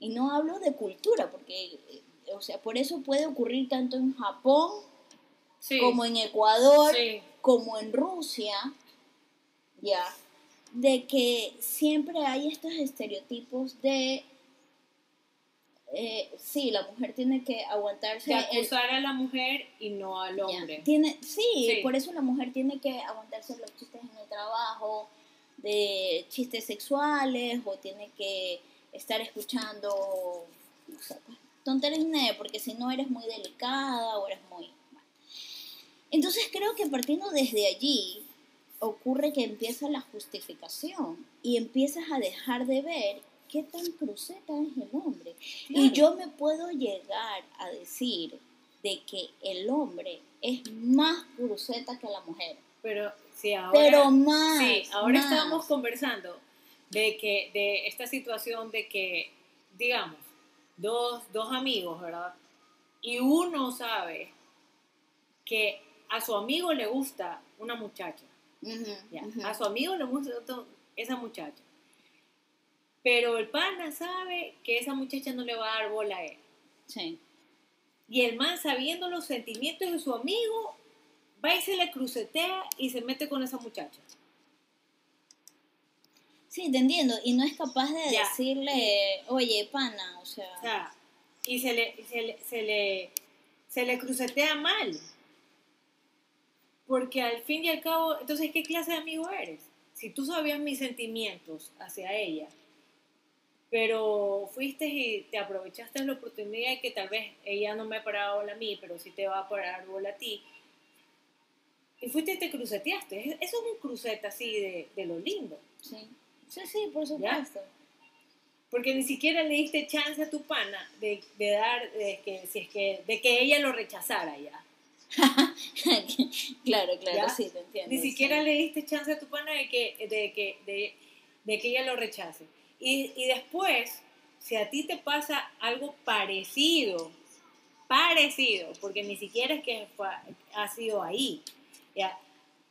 y 0.00 0.08
no 0.08 0.30
hablo 0.34 0.58
de 0.60 0.72
cultura, 0.74 1.30
porque, 1.30 1.74
eh, 1.74 2.02
o 2.34 2.40
sea, 2.40 2.60
por 2.60 2.76
eso 2.78 3.00
puede 3.00 3.26
ocurrir 3.26 3.68
tanto 3.68 3.96
en 3.96 4.14
Japón 4.16 4.70
Sí. 5.58 5.78
como 5.78 6.04
en 6.04 6.16
Ecuador, 6.16 6.94
Sí. 6.94 7.20
como 7.42 7.78
en 7.78 7.92
Rusia, 7.92 8.54
ya, 9.82 10.04
de 10.72 11.04
que 11.06 11.52
siempre 11.60 12.24
hay 12.24 12.48
estos 12.48 12.72
estereotipos 12.72 13.80
de, 13.82 14.24
eh, 15.92 16.30
sí, 16.38 16.70
la 16.70 16.86
mujer 16.86 17.12
tiene 17.14 17.42
que 17.42 17.64
aguantarse 17.64 18.32
De 18.32 18.38
el- 18.38 18.58
acusar 18.58 18.90
a 18.90 19.00
la 19.00 19.12
mujer 19.12 19.66
y 19.80 19.90
no 19.90 20.20
al 20.20 20.36
ya, 20.36 20.46
hombre. 20.46 20.82
Tiene, 20.84 21.18
sí, 21.22 21.42
Sí. 21.66 21.80
por 21.82 21.96
eso 21.96 22.12
la 22.12 22.20
mujer 22.20 22.52
tiene 22.52 22.78
que 22.78 23.00
aguantarse 23.00 23.56
los 23.58 23.74
chistes 23.76 24.00
en 24.00 24.18
el 24.18 24.28
trabajo, 24.28 25.08
de 25.56 26.24
chistes 26.30 26.64
sexuales, 26.64 27.60
o 27.64 27.76
tiene 27.76 28.10
que 28.16 28.60
estar 28.92 29.20
escuchando 29.20 30.46
no 30.88 30.98
sé, 31.00 31.16
tonterías, 31.64 32.36
porque 32.36 32.58
si 32.58 32.74
no 32.74 32.90
eres 32.90 33.08
muy 33.10 33.24
delicada 33.26 34.18
o 34.18 34.26
eres 34.28 34.40
muy... 34.50 34.70
bueno. 34.92 35.06
Entonces 36.10 36.48
creo 36.52 36.74
que 36.74 36.86
partiendo 36.86 37.30
desde 37.30 37.66
allí 37.66 38.22
ocurre 38.78 39.32
que 39.32 39.44
empieza 39.44 39.88
la 39.88 40.00
justificación 40.00 41.24
y 41.42 41.56
empiezas 41.56 42.04
a 42.12 42.18
dejar 42.18 42.66
de 42.66 42.82
ver 42.82 43.20
qué 43.48 43.62
tan 43.62 43.84
cruceta 43.92 44.52
es 44.54 44.76
el 44.76 44.88
hombre. 44.92 45.34
Y 45.68 45.90
Claro. 45.90 45.92
yo 45.94 46.14
me 46.16 46.28
puedo 46.28 46.70
llegar 46.70 47.42
a 47.58 47.68
decir 47.70 48.38
de 48.82 49.00
que 49.02 49.28
el 49.42 49.68
hombre 49.68 50.20
es 50.40 50.62
más 50.72 51.24
cruceta 51.36 51.98
que 51.98 52.06
la 52.08 52.20
mujer. 52.22 52.56
Pero 52.82 53.12
sí, 53.36 53.52
ahora, 53.52 53.72
pero 53.78 54.10
más. 54.10 54.58
sí, 54.58 54.82
ahora 54.92 55.14
más. 55.20 55.24
estábamos 55.30 55.66
conversando 55.66 56.38
de 56.88 57.16
que 57.18 57.50
de 57.52 57.86
esta 57.86 58.06
situación 58.06 58.70
de 58.70 58.88
que, 58.88 59.30
digamos, 59.76 60.16
dos, 60.80 61.22
dos 61.32 61.52
amigos, 61.52 62.00
¿verdad? 62.00 62.34
Y 63.02 63.18
uno 63.18 63.70
sabe 63.70 64.32
que 65.44 65.82
a 66.08 66.20
su 66.20 66.34
amigo 66.34 66.72
le 66.72 66.86
gusta 66.86 67.40
una 67.58 67.74
muchacha. 67.74 68.24
Ya. 69.10 69.22
A 69.44 69.54
su 69.54 69.64
amigo 69.64 69.96
le 69.96 70.04
gusta 70.04 70.30
esa 70.96 71.16
muchacha. 71.16 71.62
Pero 73.02 73.38
el 73.38 73.48
pana 73.48 73.90
sabe 73.92 74.54
que 74.62 74.78
esa 74.78 74.94
muchacha 74.94 75.32
no 75.32 75.42
le 75.42 75.56
va 75.56 75.72
a 75.72 75.82
dar 75.82 75.90
bola 75.90 76.16
a 76.16 76.24
él. 76.24 76.36
Sí. 76.86 77.18
Y 78.08 78.22
el 78.22 78.36
man, 78.36 78.58
sabiendo 78.58 79.08
los 79.08 79.24
sentimientos 79.24 79.90
de 79.90 79.98
su 79.98 80.14
amigo, 80.14 80.76
va 81.42 81.54
y 81.54 81.62
se 81.62 81.76
le 81.76 81.90
crucetea 81.90 82.64
y 82.76 82.90
se 82.90 83.00
mete 83.00 83.28
con 83.28 83.42
esa 83.42 83.56
muchacha. 83.56 84.00
Sí, 86.50 86.70
te 86.72 86.78
entiendo. 86.78 87.14
Y 87.24 87.32
no 87.34 87.44
es 87.44 87.56
capaz 87.56 87.90
de 87.92 88.12
Ya. 88.12 88.28
decirle, 88.28 89.22
oye, 89.28 89.68
pana, 89.72 90.18
o 90.20 90.26
sea. 90.26 90.52
O 90.58 90.60
sea, 90.60 90.94
y 91.46 91.58
se 91.60 91.72
le, 91.72 92.04
se 92.04 92.22
le, 92.22 92.38
se 92.44 92.62
le, 92.62 93.10
se 93.68 93.84
le 93.86 93.98
crucetea 93.98 94.56
mal. 94.56 94.98
Porque 96.86 97.22
al 97.22 97.40
fin 97.42 97.64
y 97.64 97.68
al 97.68 97.80
cabo, 97.80 98.18
entonces, 98.20 98.50
¿qué 98.52 98.64
clase 98.64 98.90
de 98.90 98.98
amigo 98.98 99.30
eres? 99.30 99.60
Si 99.94 100.10
tú 100.10 100.26
sabías 100.26 100.58
mis 100.58 100.78
sentimientos 100.80 101.70
hacia 101.78 102.12
ella, 102.16 102.48
pero 103.70 104.50
fuiste 104.52 104.86
y 104.88 105.22
te 105.30 105.38
aprovechaste 105.38 106.00
de 106.00 106.06
la 106.06 106.14
oportunidad 106.14 106.70
de 106.70 106.80
que 106.80 106.90
tal 106.90 107.08
vez 107.08 107.32
ella 107.44 107.76
no 107.76 107.84
me 107.84 107.98
ha 107.98 108.02
parado 108.04 108.40
bola 108.40 108.54
a 108.54 108.56
mí, 108.56 108.76
pero 108.80 108.98
sí 108.98 109.10
te 109.12 109.28
va 109.28 109.38
a 109.38 109.48
parar 109.48 109.86
bola 109.86 110.10
a 110.10 110.16
ti. 110.16 110.42
Y 112.00 112.08
fuiste 112.08 112.32
y 112.32 112.38
te 112.40 112.50
cruceteaste. 112.50 113.36
Eso 113.40 113.56
es 113.58 113.72
un 113.72 113.78
crucete 113.80 114.26
así 114.26 114.50
de, 114.58 114.88
de 114.96 115.06
lo 115.06 115.18
lindo. 115.20 115.60
Sí. 115.80 116.08
Sí, 116.50 116.60
sí, 116.66 116.90
por 116.92 117.06
supuesto. 117.06 117.60
Porque 118.70 118.94
ni 118.94 119.02
siquiera 119.04 119.42
le 119.42 119.54
diste 119.54 119.86
chance 119.86 120.22
a 120.22 120.30
tu 120.30 120.42
pana 120.42 120.90
de, 121.00 121.22
de 121.38 121.50
dar, 121.50 121.90
de 121.92 122.20
que, 122.24 122.46
si 122.46 122.60
es 122.60 122.68
que, 122.68 123.02
de 123.06 123.20
que 123.20 123.40
ella 123.40 123.60
lo 123.60 123.72
rechazara 123.72 124.36
ya. 124.36 124.64
claro, 126.64 126.92
claro, 127.00 127.16
¿Ya? 127.16 127.28
sí, 127.28 127.50
te 127.52 127.60
entiendo. 127.60 127.90
Ni 127.90 128.00
siquiera 128.00 128.38
sí. 128.40 128.44
le 128.44 128.52
diste 128.52 128.84
chance 128.84 129.12
a 129.12 129.18
tu 129.18 129.26
pana 129.26 129.52
de 129.52 129.68
que, 129.68 129.96
de 130.08 130.32
que, 130.32 130.58
de, 130.66 130.94
de 131.44 131.58
que 131.58 131.68
ella 131.68 131.84
lo 131.84 131.96
rechace. 131.96 132.44
Y, 132.78 133.12
y 133.16 133.26
después, 133.26 134.02
si 134.40 134.56
a 134.56 134.70
ti 134.70 134.84
te 134.84 134.96
pasa 134.98 135.50
algo 135.60 135.94
parecido, 136.04 137.10
parecido, 137.88 138.72
porque 138.80 139.02
ni 139.02 139.16
siquiera 139.16 139.54
es 139.54 139.64
que 139.64 139.86
ha 140.54 140.68
sido 140.68 141.02
ahí, 141.02 141.42
ya, 141.94 142.16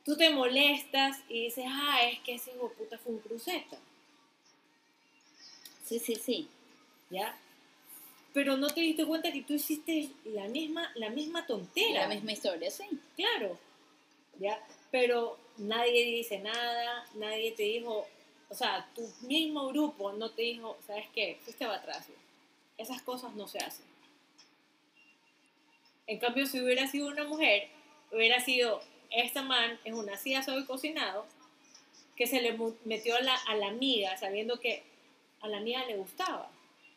tú 0.10 0.18
te 0.18 0.32
molestas 0.32 1.20
y 1.30 1.44
dices, 1.44 1.66
ah, 1.68 2.00
es 2.10 2.20
que 2.22 2.34
ese 2.34 2.50
hijo 2.50 2.74
puta 2.74 2.98
fue 2.98 3.14
un 3.14 3.20
cruceta, 3.20 3.78
Sí, 5.86 6.00
sí, 6.00 6.16
sí. 6.16 6.48
¿ya? 7.12 7.38
Pero 8.34 8.58
no 8.58 8.70
te 8.70 8.82
diste 8.82 9.06
cuenta 9.06 9.32
que 9.32 9.44
tú 9.44 9.54
hiciste 9.54 10.10
la 10.26 10.48
misma, 10.48 10.92
la 10.96 11.12
misma 11.12 11.46
tontera. 11.46 12.08
La 12.08 12.08
misma 12.08 12.32
historia, 12.32 12.72
sí. 12.72 12.86
Claro, 13.16 13.60
¿ya? 14.40 14.60
Pero 14.90 15.38
nadie 15.58 16.06
dice 16.06 16.40
nada, 16.40 17.06
nadie 17.14 17.52
te 17.52 17.64
dijo, 17.64 18.08
o 18.50 18.56
sea, 18.56 18.90
tu 18.96 19.08
mismo 19.28 19.68
grupo 19.68 20.14
no 20.14 20.32
te 20.32 20.42
dijo, 20.42 20.76
¿sabes 20.88 21.06
qué? 21.14 21.38
Fuiste 21.44 21.66
atrás. 21.66 22.08
Esas 22.80 23.04
cosas 23.04 23.36
no 23.36 23.48
se 23.48 23.60
hacen. 23.60 23.86
En 26.08 26.18
cambio, 26.18 26.48
si 26.48 26.60
hubiera 26.62 26.88
sido 26.88 27.10
una 27.10 27.26
mujer, 27.26 27.68
hubiera 28.12 28.40
sido, 28.40 28.82
esta 29.12 29.44
man 29.44 29.80
es 29.84 29.94
una 29.94 30.18
silla 30.18 30.44
soy 30.44 30.66
cocinado, 30.66 31.26
que 32.16 32.28
se 32.28 32.42
le 32.42 32.58
metió 32.86 33.16
a 33.16 33.22
la, 33.22 33.36
a 33.36 33.56
la 33.56 33.68
amiga 33.68 34.18
sabiendo 34.18 34.60
que 34.60 34.84
a 35.42 35.48
la 35.48 35.58
amiga 35.58 35.86
le 35.86 35.96
gustaba. 35.96 36.50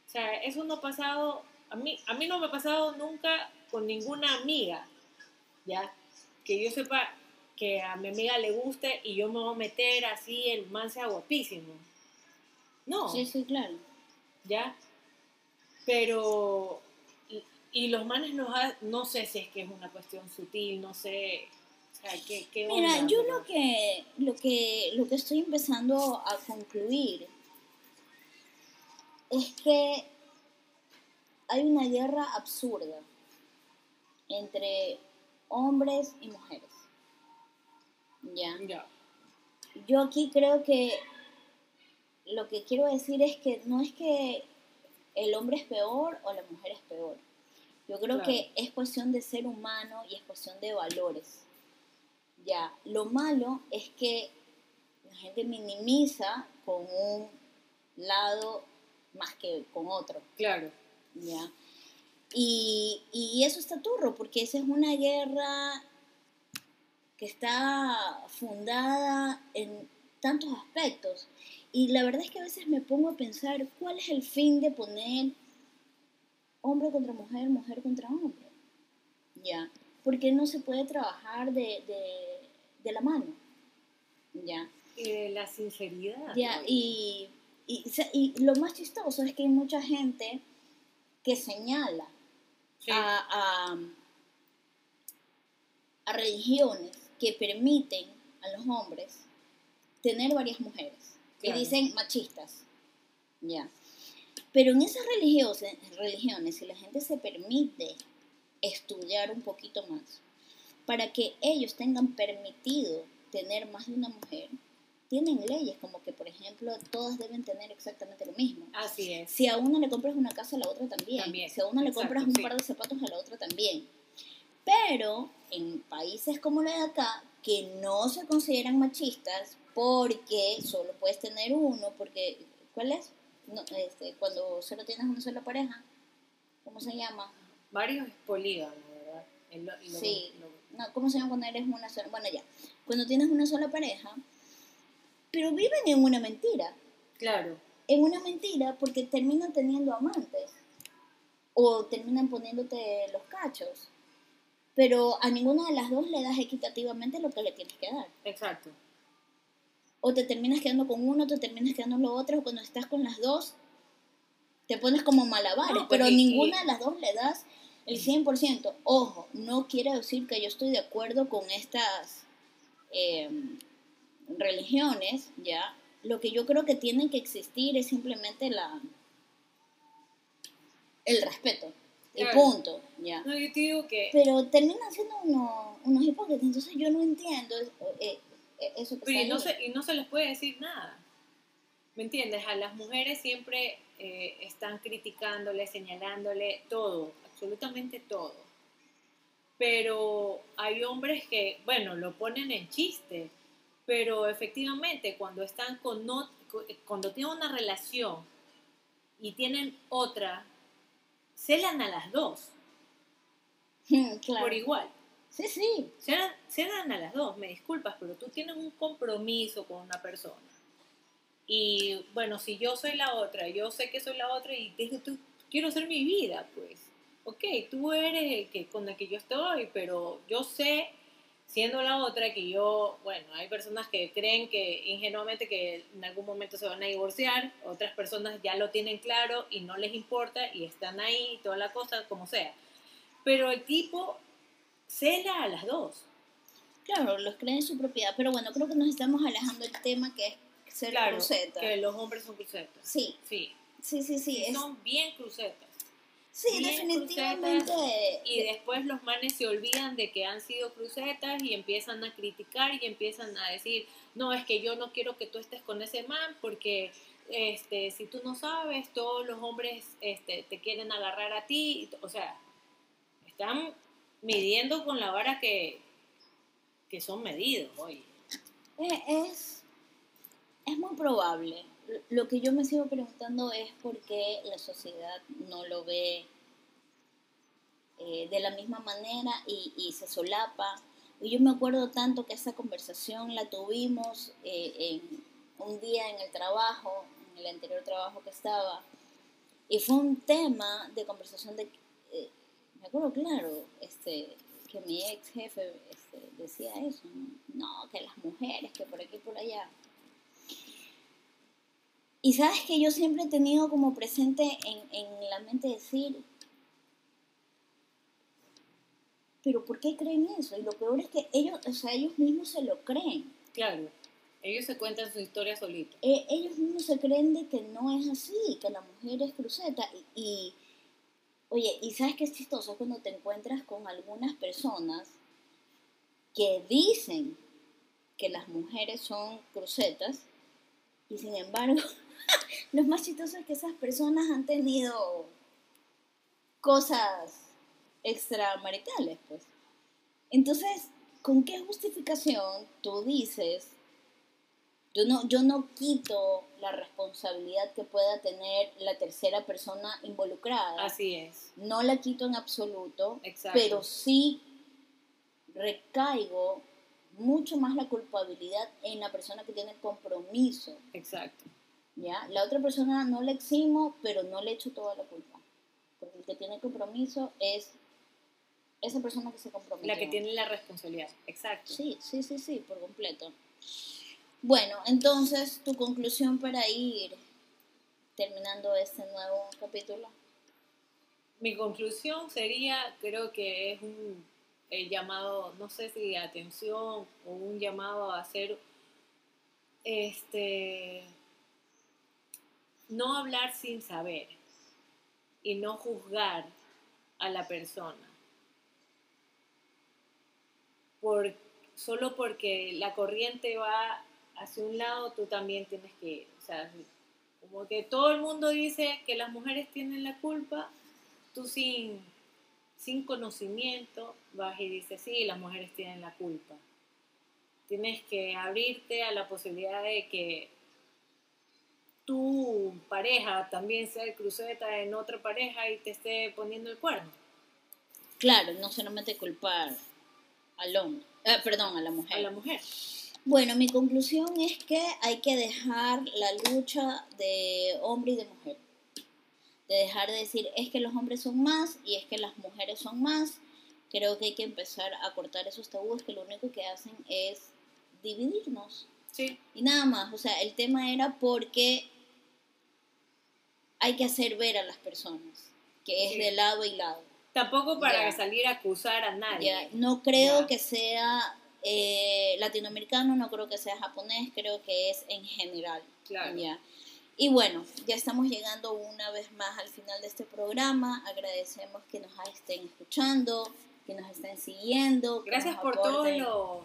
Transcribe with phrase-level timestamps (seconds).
[0.06, 3.50] O sea, eso no ha pasado, a mí, a mí no me ha pasado nunca
[3.70, 4.86] con ninguna amiga,
[5.64, 5.92] ¿ya?
[6.44, 7.14] Que yo sepa
[7.56, 10.90] que a mi amiga le guste y yo me voy a meter así, el man
[10.90, 11.74] sea guapísimo.
[12.86, 13.08] No.
[13.08, 13.74] Sí, sí, claro.
[14.44, 14.74] ¿Ya?
[15.86, 16.82] Pero
[17.72, 18.48] y los manes no,
[18.82, 21.48] no sé si es que es una cuestión sutil, no sé.
[22.02, 26.36] O sea, ¿qué, qué Mira, yo lo que, lo, que, lo que estoy empezando a
[26.46, 27.28] concluir
[29.30, 30.04] es que
[31.48, 32.98] hay una guerra absurda
[34.28, 34.98] entre
[35.48, 36.70] hombres y mujeres.
[38.34, 38.58] ¿Ya?
[38.66, 38.86] Ya.
[39.86, 40.92] Yo aquí creo que
[42.26, 44.44] lo que quiero decir es que no es que
[45.14, 47.16] el hombre es peor o la mujer es peor
[47.88, 51.40] yo creo que es cuestión de ser humano y es cuestión de valores.
[52.44, 54.30] Ya, lo malo es que
[55.04, 57.28] la gente minimiza con un
[57.96, 58.64] lado
[59.14, 60.20] más que con otro.
[60.36, 60.70] Claro.
[61.14, 61.52] Ya.
[62.34, 65.84] Y, y eso está turro, porque esa es una guerra
[67.16, 69.88] que está fundada en
[70.20, 71.28] tantos aspectos.
[71.70, 74.60] Y la verdad es que a veces me pongo a pensar cuál es el fin
[74.60, 75.32] de poner
[76.62, 78.48] hombre contra mujer, mujer contra hombre.
[79.44, 79.70] ¿Ya?
[80.04, 81.84] Porque no se puede trabajar de,
[82.84, 83.26] la mano.
[84.34, 84.68] ¿Ya?
[84.96, 86.34] Y de la sinceridad.
[86.34, 87.28] Ya, y,
[87.66, 90.40] y, lo más chistoso es que hay mucha gente
[91.22, 92.08] que señala
[92.90, 93.76] a,
[96.06, 98.06] a, religiones que permiten
[98.42, 99.20] a los hombres
[100.02, 101.14] tener varias mujeres.
[101.40, 102.62] Y dicen machistas.
[103.40, 103.68] Ya.
[104.52, 107.96] Pero en esas religiones, religiones, si la gente se permite
[108.62, 110.02] estudiar un poquito más,
[110.86, 114.48] para que ellos tengan permitido tener más de una mujer,
[115.08, 118.66] tienen leyes como que, por ejemplo, todas deben tener exactamente lo mismo.
[118.72, 119.30] Así es.
[119.30, 121.24] Si a una le compras una casa, a la otra también.
[121.50, 123.86] Si a una le compras un par de zapatos, a la otra también.
[124.64, 131.18] Pero en países como la de acá, que no se consideran machistas porque solo puedes
[131.18, 132.38] tener uno, porque,
[132.74, 133.10] ¿cuál es?
[133.46, 135.82] no, este, cuando solo tienes una sola pareja,
[136.64, 137.32] ¿cómo se llama?
[137.72, 139.78] Varios polígonos, ¿verdad?
[139.82, 140.32] sí,
[140.70, 142.08] no, ¿cómo se llama cuando eres una sola?
[142.08, 142.42] Bueno, ya,
[142.86, 144.14] cuando tienes una sola pareja,
[145.30, 146.74] pero viven en una mentira.
[147.18, 147.56] Claro.
[147.88, 150.52] En una mentira porque terminan teniendo amantes
[151.54, 153.88] o terminan poniéndote los cachos.
[154.74, 158.06] Pero a ninguna de las dos le das equitativamente lo que le tienes que dar.
[158.24, 158.70] Exacto
[160.04, 162.86] o te terminas quedando con uno, te terminas quedando con lo otro, o cuando estás
[162.86, 163.54] con las dos,
[164.66, 167.46] te pones como malabares, pero ninguna de las dos le das
[167.86, 168.74] el 100%.
[168.84, 172.24] Ojo, no quiere decir que yo estoy de acuerdo con estas
[172.92, 173.58] em,
[174.38, 175.76] religiones, ¿ya?
[176.02, 178.80] Lo que yo creo que tiene que existir es simplemente la
[181.04, 181.72] el respeto.
[182.14, 183.22] Y punto, ¿ya?
[183.22, 184.10] No, yo te digo que...
[184.12, 187.54] Pero terminan siendo unos hipócritas, entonces yo no entiendo...
[188.00, 188.18] Eh,
[188.76, 190.98] eso y, no se, y no se les puede decir nada.
[191.96, 192.46] ¿Me entiendes?
[192.46, 198.34] A las mujeres siempre eh, están criticándole, señalándole todo, absolutamente todo.
[199.58, 203.30] Pero hay hombres que, bueno, lo ponen en chiste,
[203.84, 206.30] pero efectivamente cuando están con no,
[206.84, 208.24] cuando tienen una relación
[209.20, 210.44] y tienen otra,
[211.36, 212.48] celan a las dos.
[214.26, 214.88] Por igual.
[215.28, 215.90] Sí, sí.
[215.98, 220.36] Se dan, a las dos, me disculpas, pero tú tienes un compromiso con una persona.
[221.46, 224.72] Y bueno, si yo soy la otra, yo sé que soy la otra y
[225.04, 225.18] tú,
[225.50, 226.91] quiero hacer mi vida, pues.
[227.24, 230.88] Ok, tú eres el que, con el que yo estoy, pero yo sé,
[231.46, 236.26] siendo la otra, que yo, bueno, hay personas que creen que ingenuamente que en algún
[236.26, 240.52] momento se van a divorciar, otras personas ya lo tienen claro y no les importa
[240.54, 242.52] y están ahí, toda la cosa, como sea.
[243.24, 244.18] Pero el tipo
[244.88, 246.04] cela a las dos.
[246.84, 250.12] Claro, los creen en su propiedad, pero bueno, creo que nos estamos alejando del tema
[250.14, 250.34] que es
[250.74, 251.18] ser claro,
[251.60, 252.82] que los hombres son crucetas.
[252.82, 253.16] Sí.
[253.28, 253.52] Sí.
[253.80, 254.46] Sí, sí, sí.
[254.54, 255.68] Son bien crucetas.
[256.32, 257.72] Sí, definitivamente.
[258.24, 262.72] y después los manes se olvidan de que han sido crucetas y empiezan a criticar
[262.74, 266.04] y empiezan a decir, no, es que yo no quiero que tú estés con ese
[266.04, 266.90] man porque
[267.28, 271.90] este, si tú no sabes, todos los hombres este, te quieren agarrar a ti.
[272.00, 272.38] O sea,
[273.26, 273.74] están
[274.22, 275.80] midiendo con la vara que,
[276.88, 277.70] que son medidos.
[277.88, 279.64] Eh, Es,
[280.66, 281.64] es muy probable.
[282.10, 286.26] Lo que yo me sigo preguntando es por qué la sociedad no lo ve
[287.98, 290.80] eh, de la misma manera y, y se solapa.
[291.20, 295.24] Y yo me acuerdo tanto que esa conversación la tuvimos eh, en
[295.58, 298.82] un día en el trabajo, en el anterior trabajo que estaba,
[299.68, 301.62] y fue un tema de conversación de,
[302.12, 302.28] eh,
[302.80, 304.36] me acuerdo claro, este,
[304.68, 307.02] que mi ex jefe este, decía eso,
[307.54, 307.84] ¿no?
[307.84, 309.70] no, que las mujeres, que por aquí y por allá.
[312.22, 316.22] Y sabes que yo siempre he tenido como presente en, en la mente decir,
[319.42, 320.56] pero ¿por qué creen eso?
[320.56, 323.32] Y lo peor es que ellos, o sea, ellos mismos se lo creen.
[323.52, 323.88] Claro,
[324.42, 325.98] ellos se cuentan su historia solitos.
[326.02, 329.82] Eh, ellos mismos se creen de que no es así, que la mujer es cruceta.
[330.14, 330.54] Y, y,
[331.48, 332.76] oye, ¿y sabes qué es chistoso?
[332.76, 335.08] Cuando te encuentras con algunas personas
[336.34, 337.36] que dicen
[338.16, 340.20] que las mujeres son crucetas
[341.08, 341.80] y sin embargo,
[342.72, 345.26] lo más chistoso es que esas personas han tenido
[346.60, 347.50] cosas
[348.02, 349.42] extramaritales, pues.
[350.30, 350.88] Entonces,
[351.20, 353.68] ¿con qué justificación tú dices,
[354.94, 360.84] yo no, yo no quito la responsabilidad que pueda tener la tercera persona involucrada?
[360.84, 361.52] Así es.
[361.56, 363.58] No la quito en absoluto, Exacto.
[363.60, 364.40] pero sí
[365.54, 366.62] recaigo
[367.18, 371.44] mucho más la culpabilidad en la persona que tiene compromiso, Exacto.
[371.96, 372.26] ¿Ya?
[372.28, 375.38] La otra persona no le eximo, pero no le echo toda la culpa.
[376.00, 377.72] Porque el que tiene compromiso es
[378.80, 379.92] esa persona que se comprometió.
[379.92, 381.08] La que tiene la responsabilidad.
[381.26, 381.72] Exacto.
[381.72, 383.32] Sí, sí, sí, sí, por completo.
[384.42, 387.14] Bueno, entonces, tu conclusión para ir
[388.16, 390.08] terminando este nuevo capítulo.
[391.40, 394.24] Mi conclusión sería, creo que es un
[394.70, 398.58] eh, llamado, no sé si de atención o un llamado a hacer,
[399.84, 401.04] este,
[402.92, 404.28] no hablar sin saber
[405.42, 406.44] y no juzgar
[407.18, 408.08] a la persona.
[411.00, 411.34] Por,
[411.74, 414.04] solo porque la corriente va
[414.36, 416.26] hacia un lado, tú también tienes que ir.
[416.38, 416.70] O sea,
[417.40, 420.70] como que todo el mundo dice que las mujeres tienen la culpa,
[421.34, 422.00] tú sin,
[422.76, 426.54] sin conocimiento vas y dices, sí, las mujeres tienen la culpa.
[427.68, 430.50] Tienes que abrirte a la posibilidad de que
[432.04, 437.10] tu pareja también sea cruceta en otra pareja y te esté poniendo el cuerno.
[438.18, 439.76] Claro, no solamente culpar
[440.56, 442.16] al hombre, eh, perdón, a la mujer.
[442.16, 442.60] A la mujer.
[443.24, 448.56] Bueno, mi conclusión es que hay que dejar la lucha de hombre y de mujer.
[449.68, 452.80] De dejar de decir es que los hombres son más y es que las mujeres
[452.80, 453.38] son más.
[453.90, 457.50] Creo que hay que empezar a cortar esos tabúes que lo único que hacen es
[458.02, 458.88] dividirnos.
[459.12, 461.88] Sí, Y nada más, o sea, el tema era porque
[463.78, 465.50] hay que hacer ver a las personas
[465.84, 466.18] que es Sí.
[466.18, 467.02] de lado y lado.
[467.32, 469.68] tampoco para salir a acusar a nadie.
[469.72, 475.24] No creo que sea eh, latinoamericano, no creo que sea japonés, creo que es en
[475.24, 475.80] general.
[476.06, 476.36] Claro.
[477.16, 481.04] Y bueno, ya estamos llegando una vez más al final de este programa.
[481.06, 483.48] Agradecemos que nos estén escuchando,
[483.86, 485.22] que nos estén siguiendo.
[485.24, 486.64] Gracias por todos lo-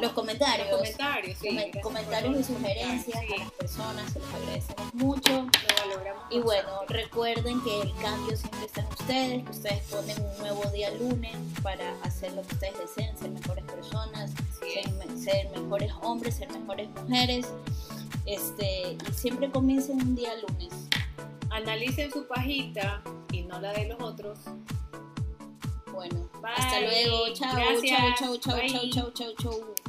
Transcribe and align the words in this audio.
los 0.00 0.12
comentarios. 0.12 0.68
Los 0.68 0.78
comentarios, 0.78 1.38
sí, 1.38 1.48
come- 1.48 1.70
comentarios 1.82 2.40
y 2.40 2.44
sugerencias 2.44 3.16
a 3.18 3.38
las 3.38 3.52
personas, 3.52 4.12
se 4.12 4.18
los 4.18 4.34
agradecemos 4.34 4.94
mucho. 4.94 5.30
lo 5.30 5.90
valoramos 5.90 6.24
Y 6.30 6.38
bueno, 6.40 6.68
bastante. 6.70 6.94
recuerden 6.94 7.60
que 7.62 7.80
el 7.82 7.94
cambio 7.96 8.36
siempre 8.36 8.64
está 8.66 8.80
en 8.80 8.86
ustedes, 8.88 9.44
que 9.44 9.50
ustedes 9.50 9.82
ponen 9.84 10.16
un 10.20 10.38
nuevo 10.38 10.64
día 10.70 10.90
lunes 10.92 11.36
para 11.62 11.94
hacer 12.02 12.32
lo 12.32 12.42
que 12.42 12.54
ustedes 12.54 12.78
deseen, 12.80 13.16
ser 13.16 13.30
mejores 13.30 13.64
personas, 13.64 14.30
ser, 14.58 15.18
ser 15.18 15.50
mejores 15.50 15.92
hombres, 16.02 16.34
ser 16.36 16.50
mejores 16.50 16.88
mujeres. 16.90 17.46
Este, 18.26 18.92
y 19.08 19.12
siempre 19.12 19.50
comiencen 19.50 19.96
un 20.00 20.14
día 20.16 20.30
lunes. 20.36 20.72
Analicen 21.50 22.10
su 22.10 22.26
pajita 22.26 23.02
y 23.30 23.42
no 23.42 23.60
la 23.60 23.72
de 23.72 23.86
los 23.86 24.00
otros. 24.00 24.38
Bueno, 25.94 26.28
Bye. 26.42 26.52
hasta 26.56 26.80
luego. 26.80 27.32
Chao, 27.34 27.52
chao, 27.54 28.16
chao, 28.16 28.36
chao, 28.38 28.60
chao, 28.68 28.90
chao, 28.90 29.10
chao, 29.10 29.32
chao. 29.38 29.83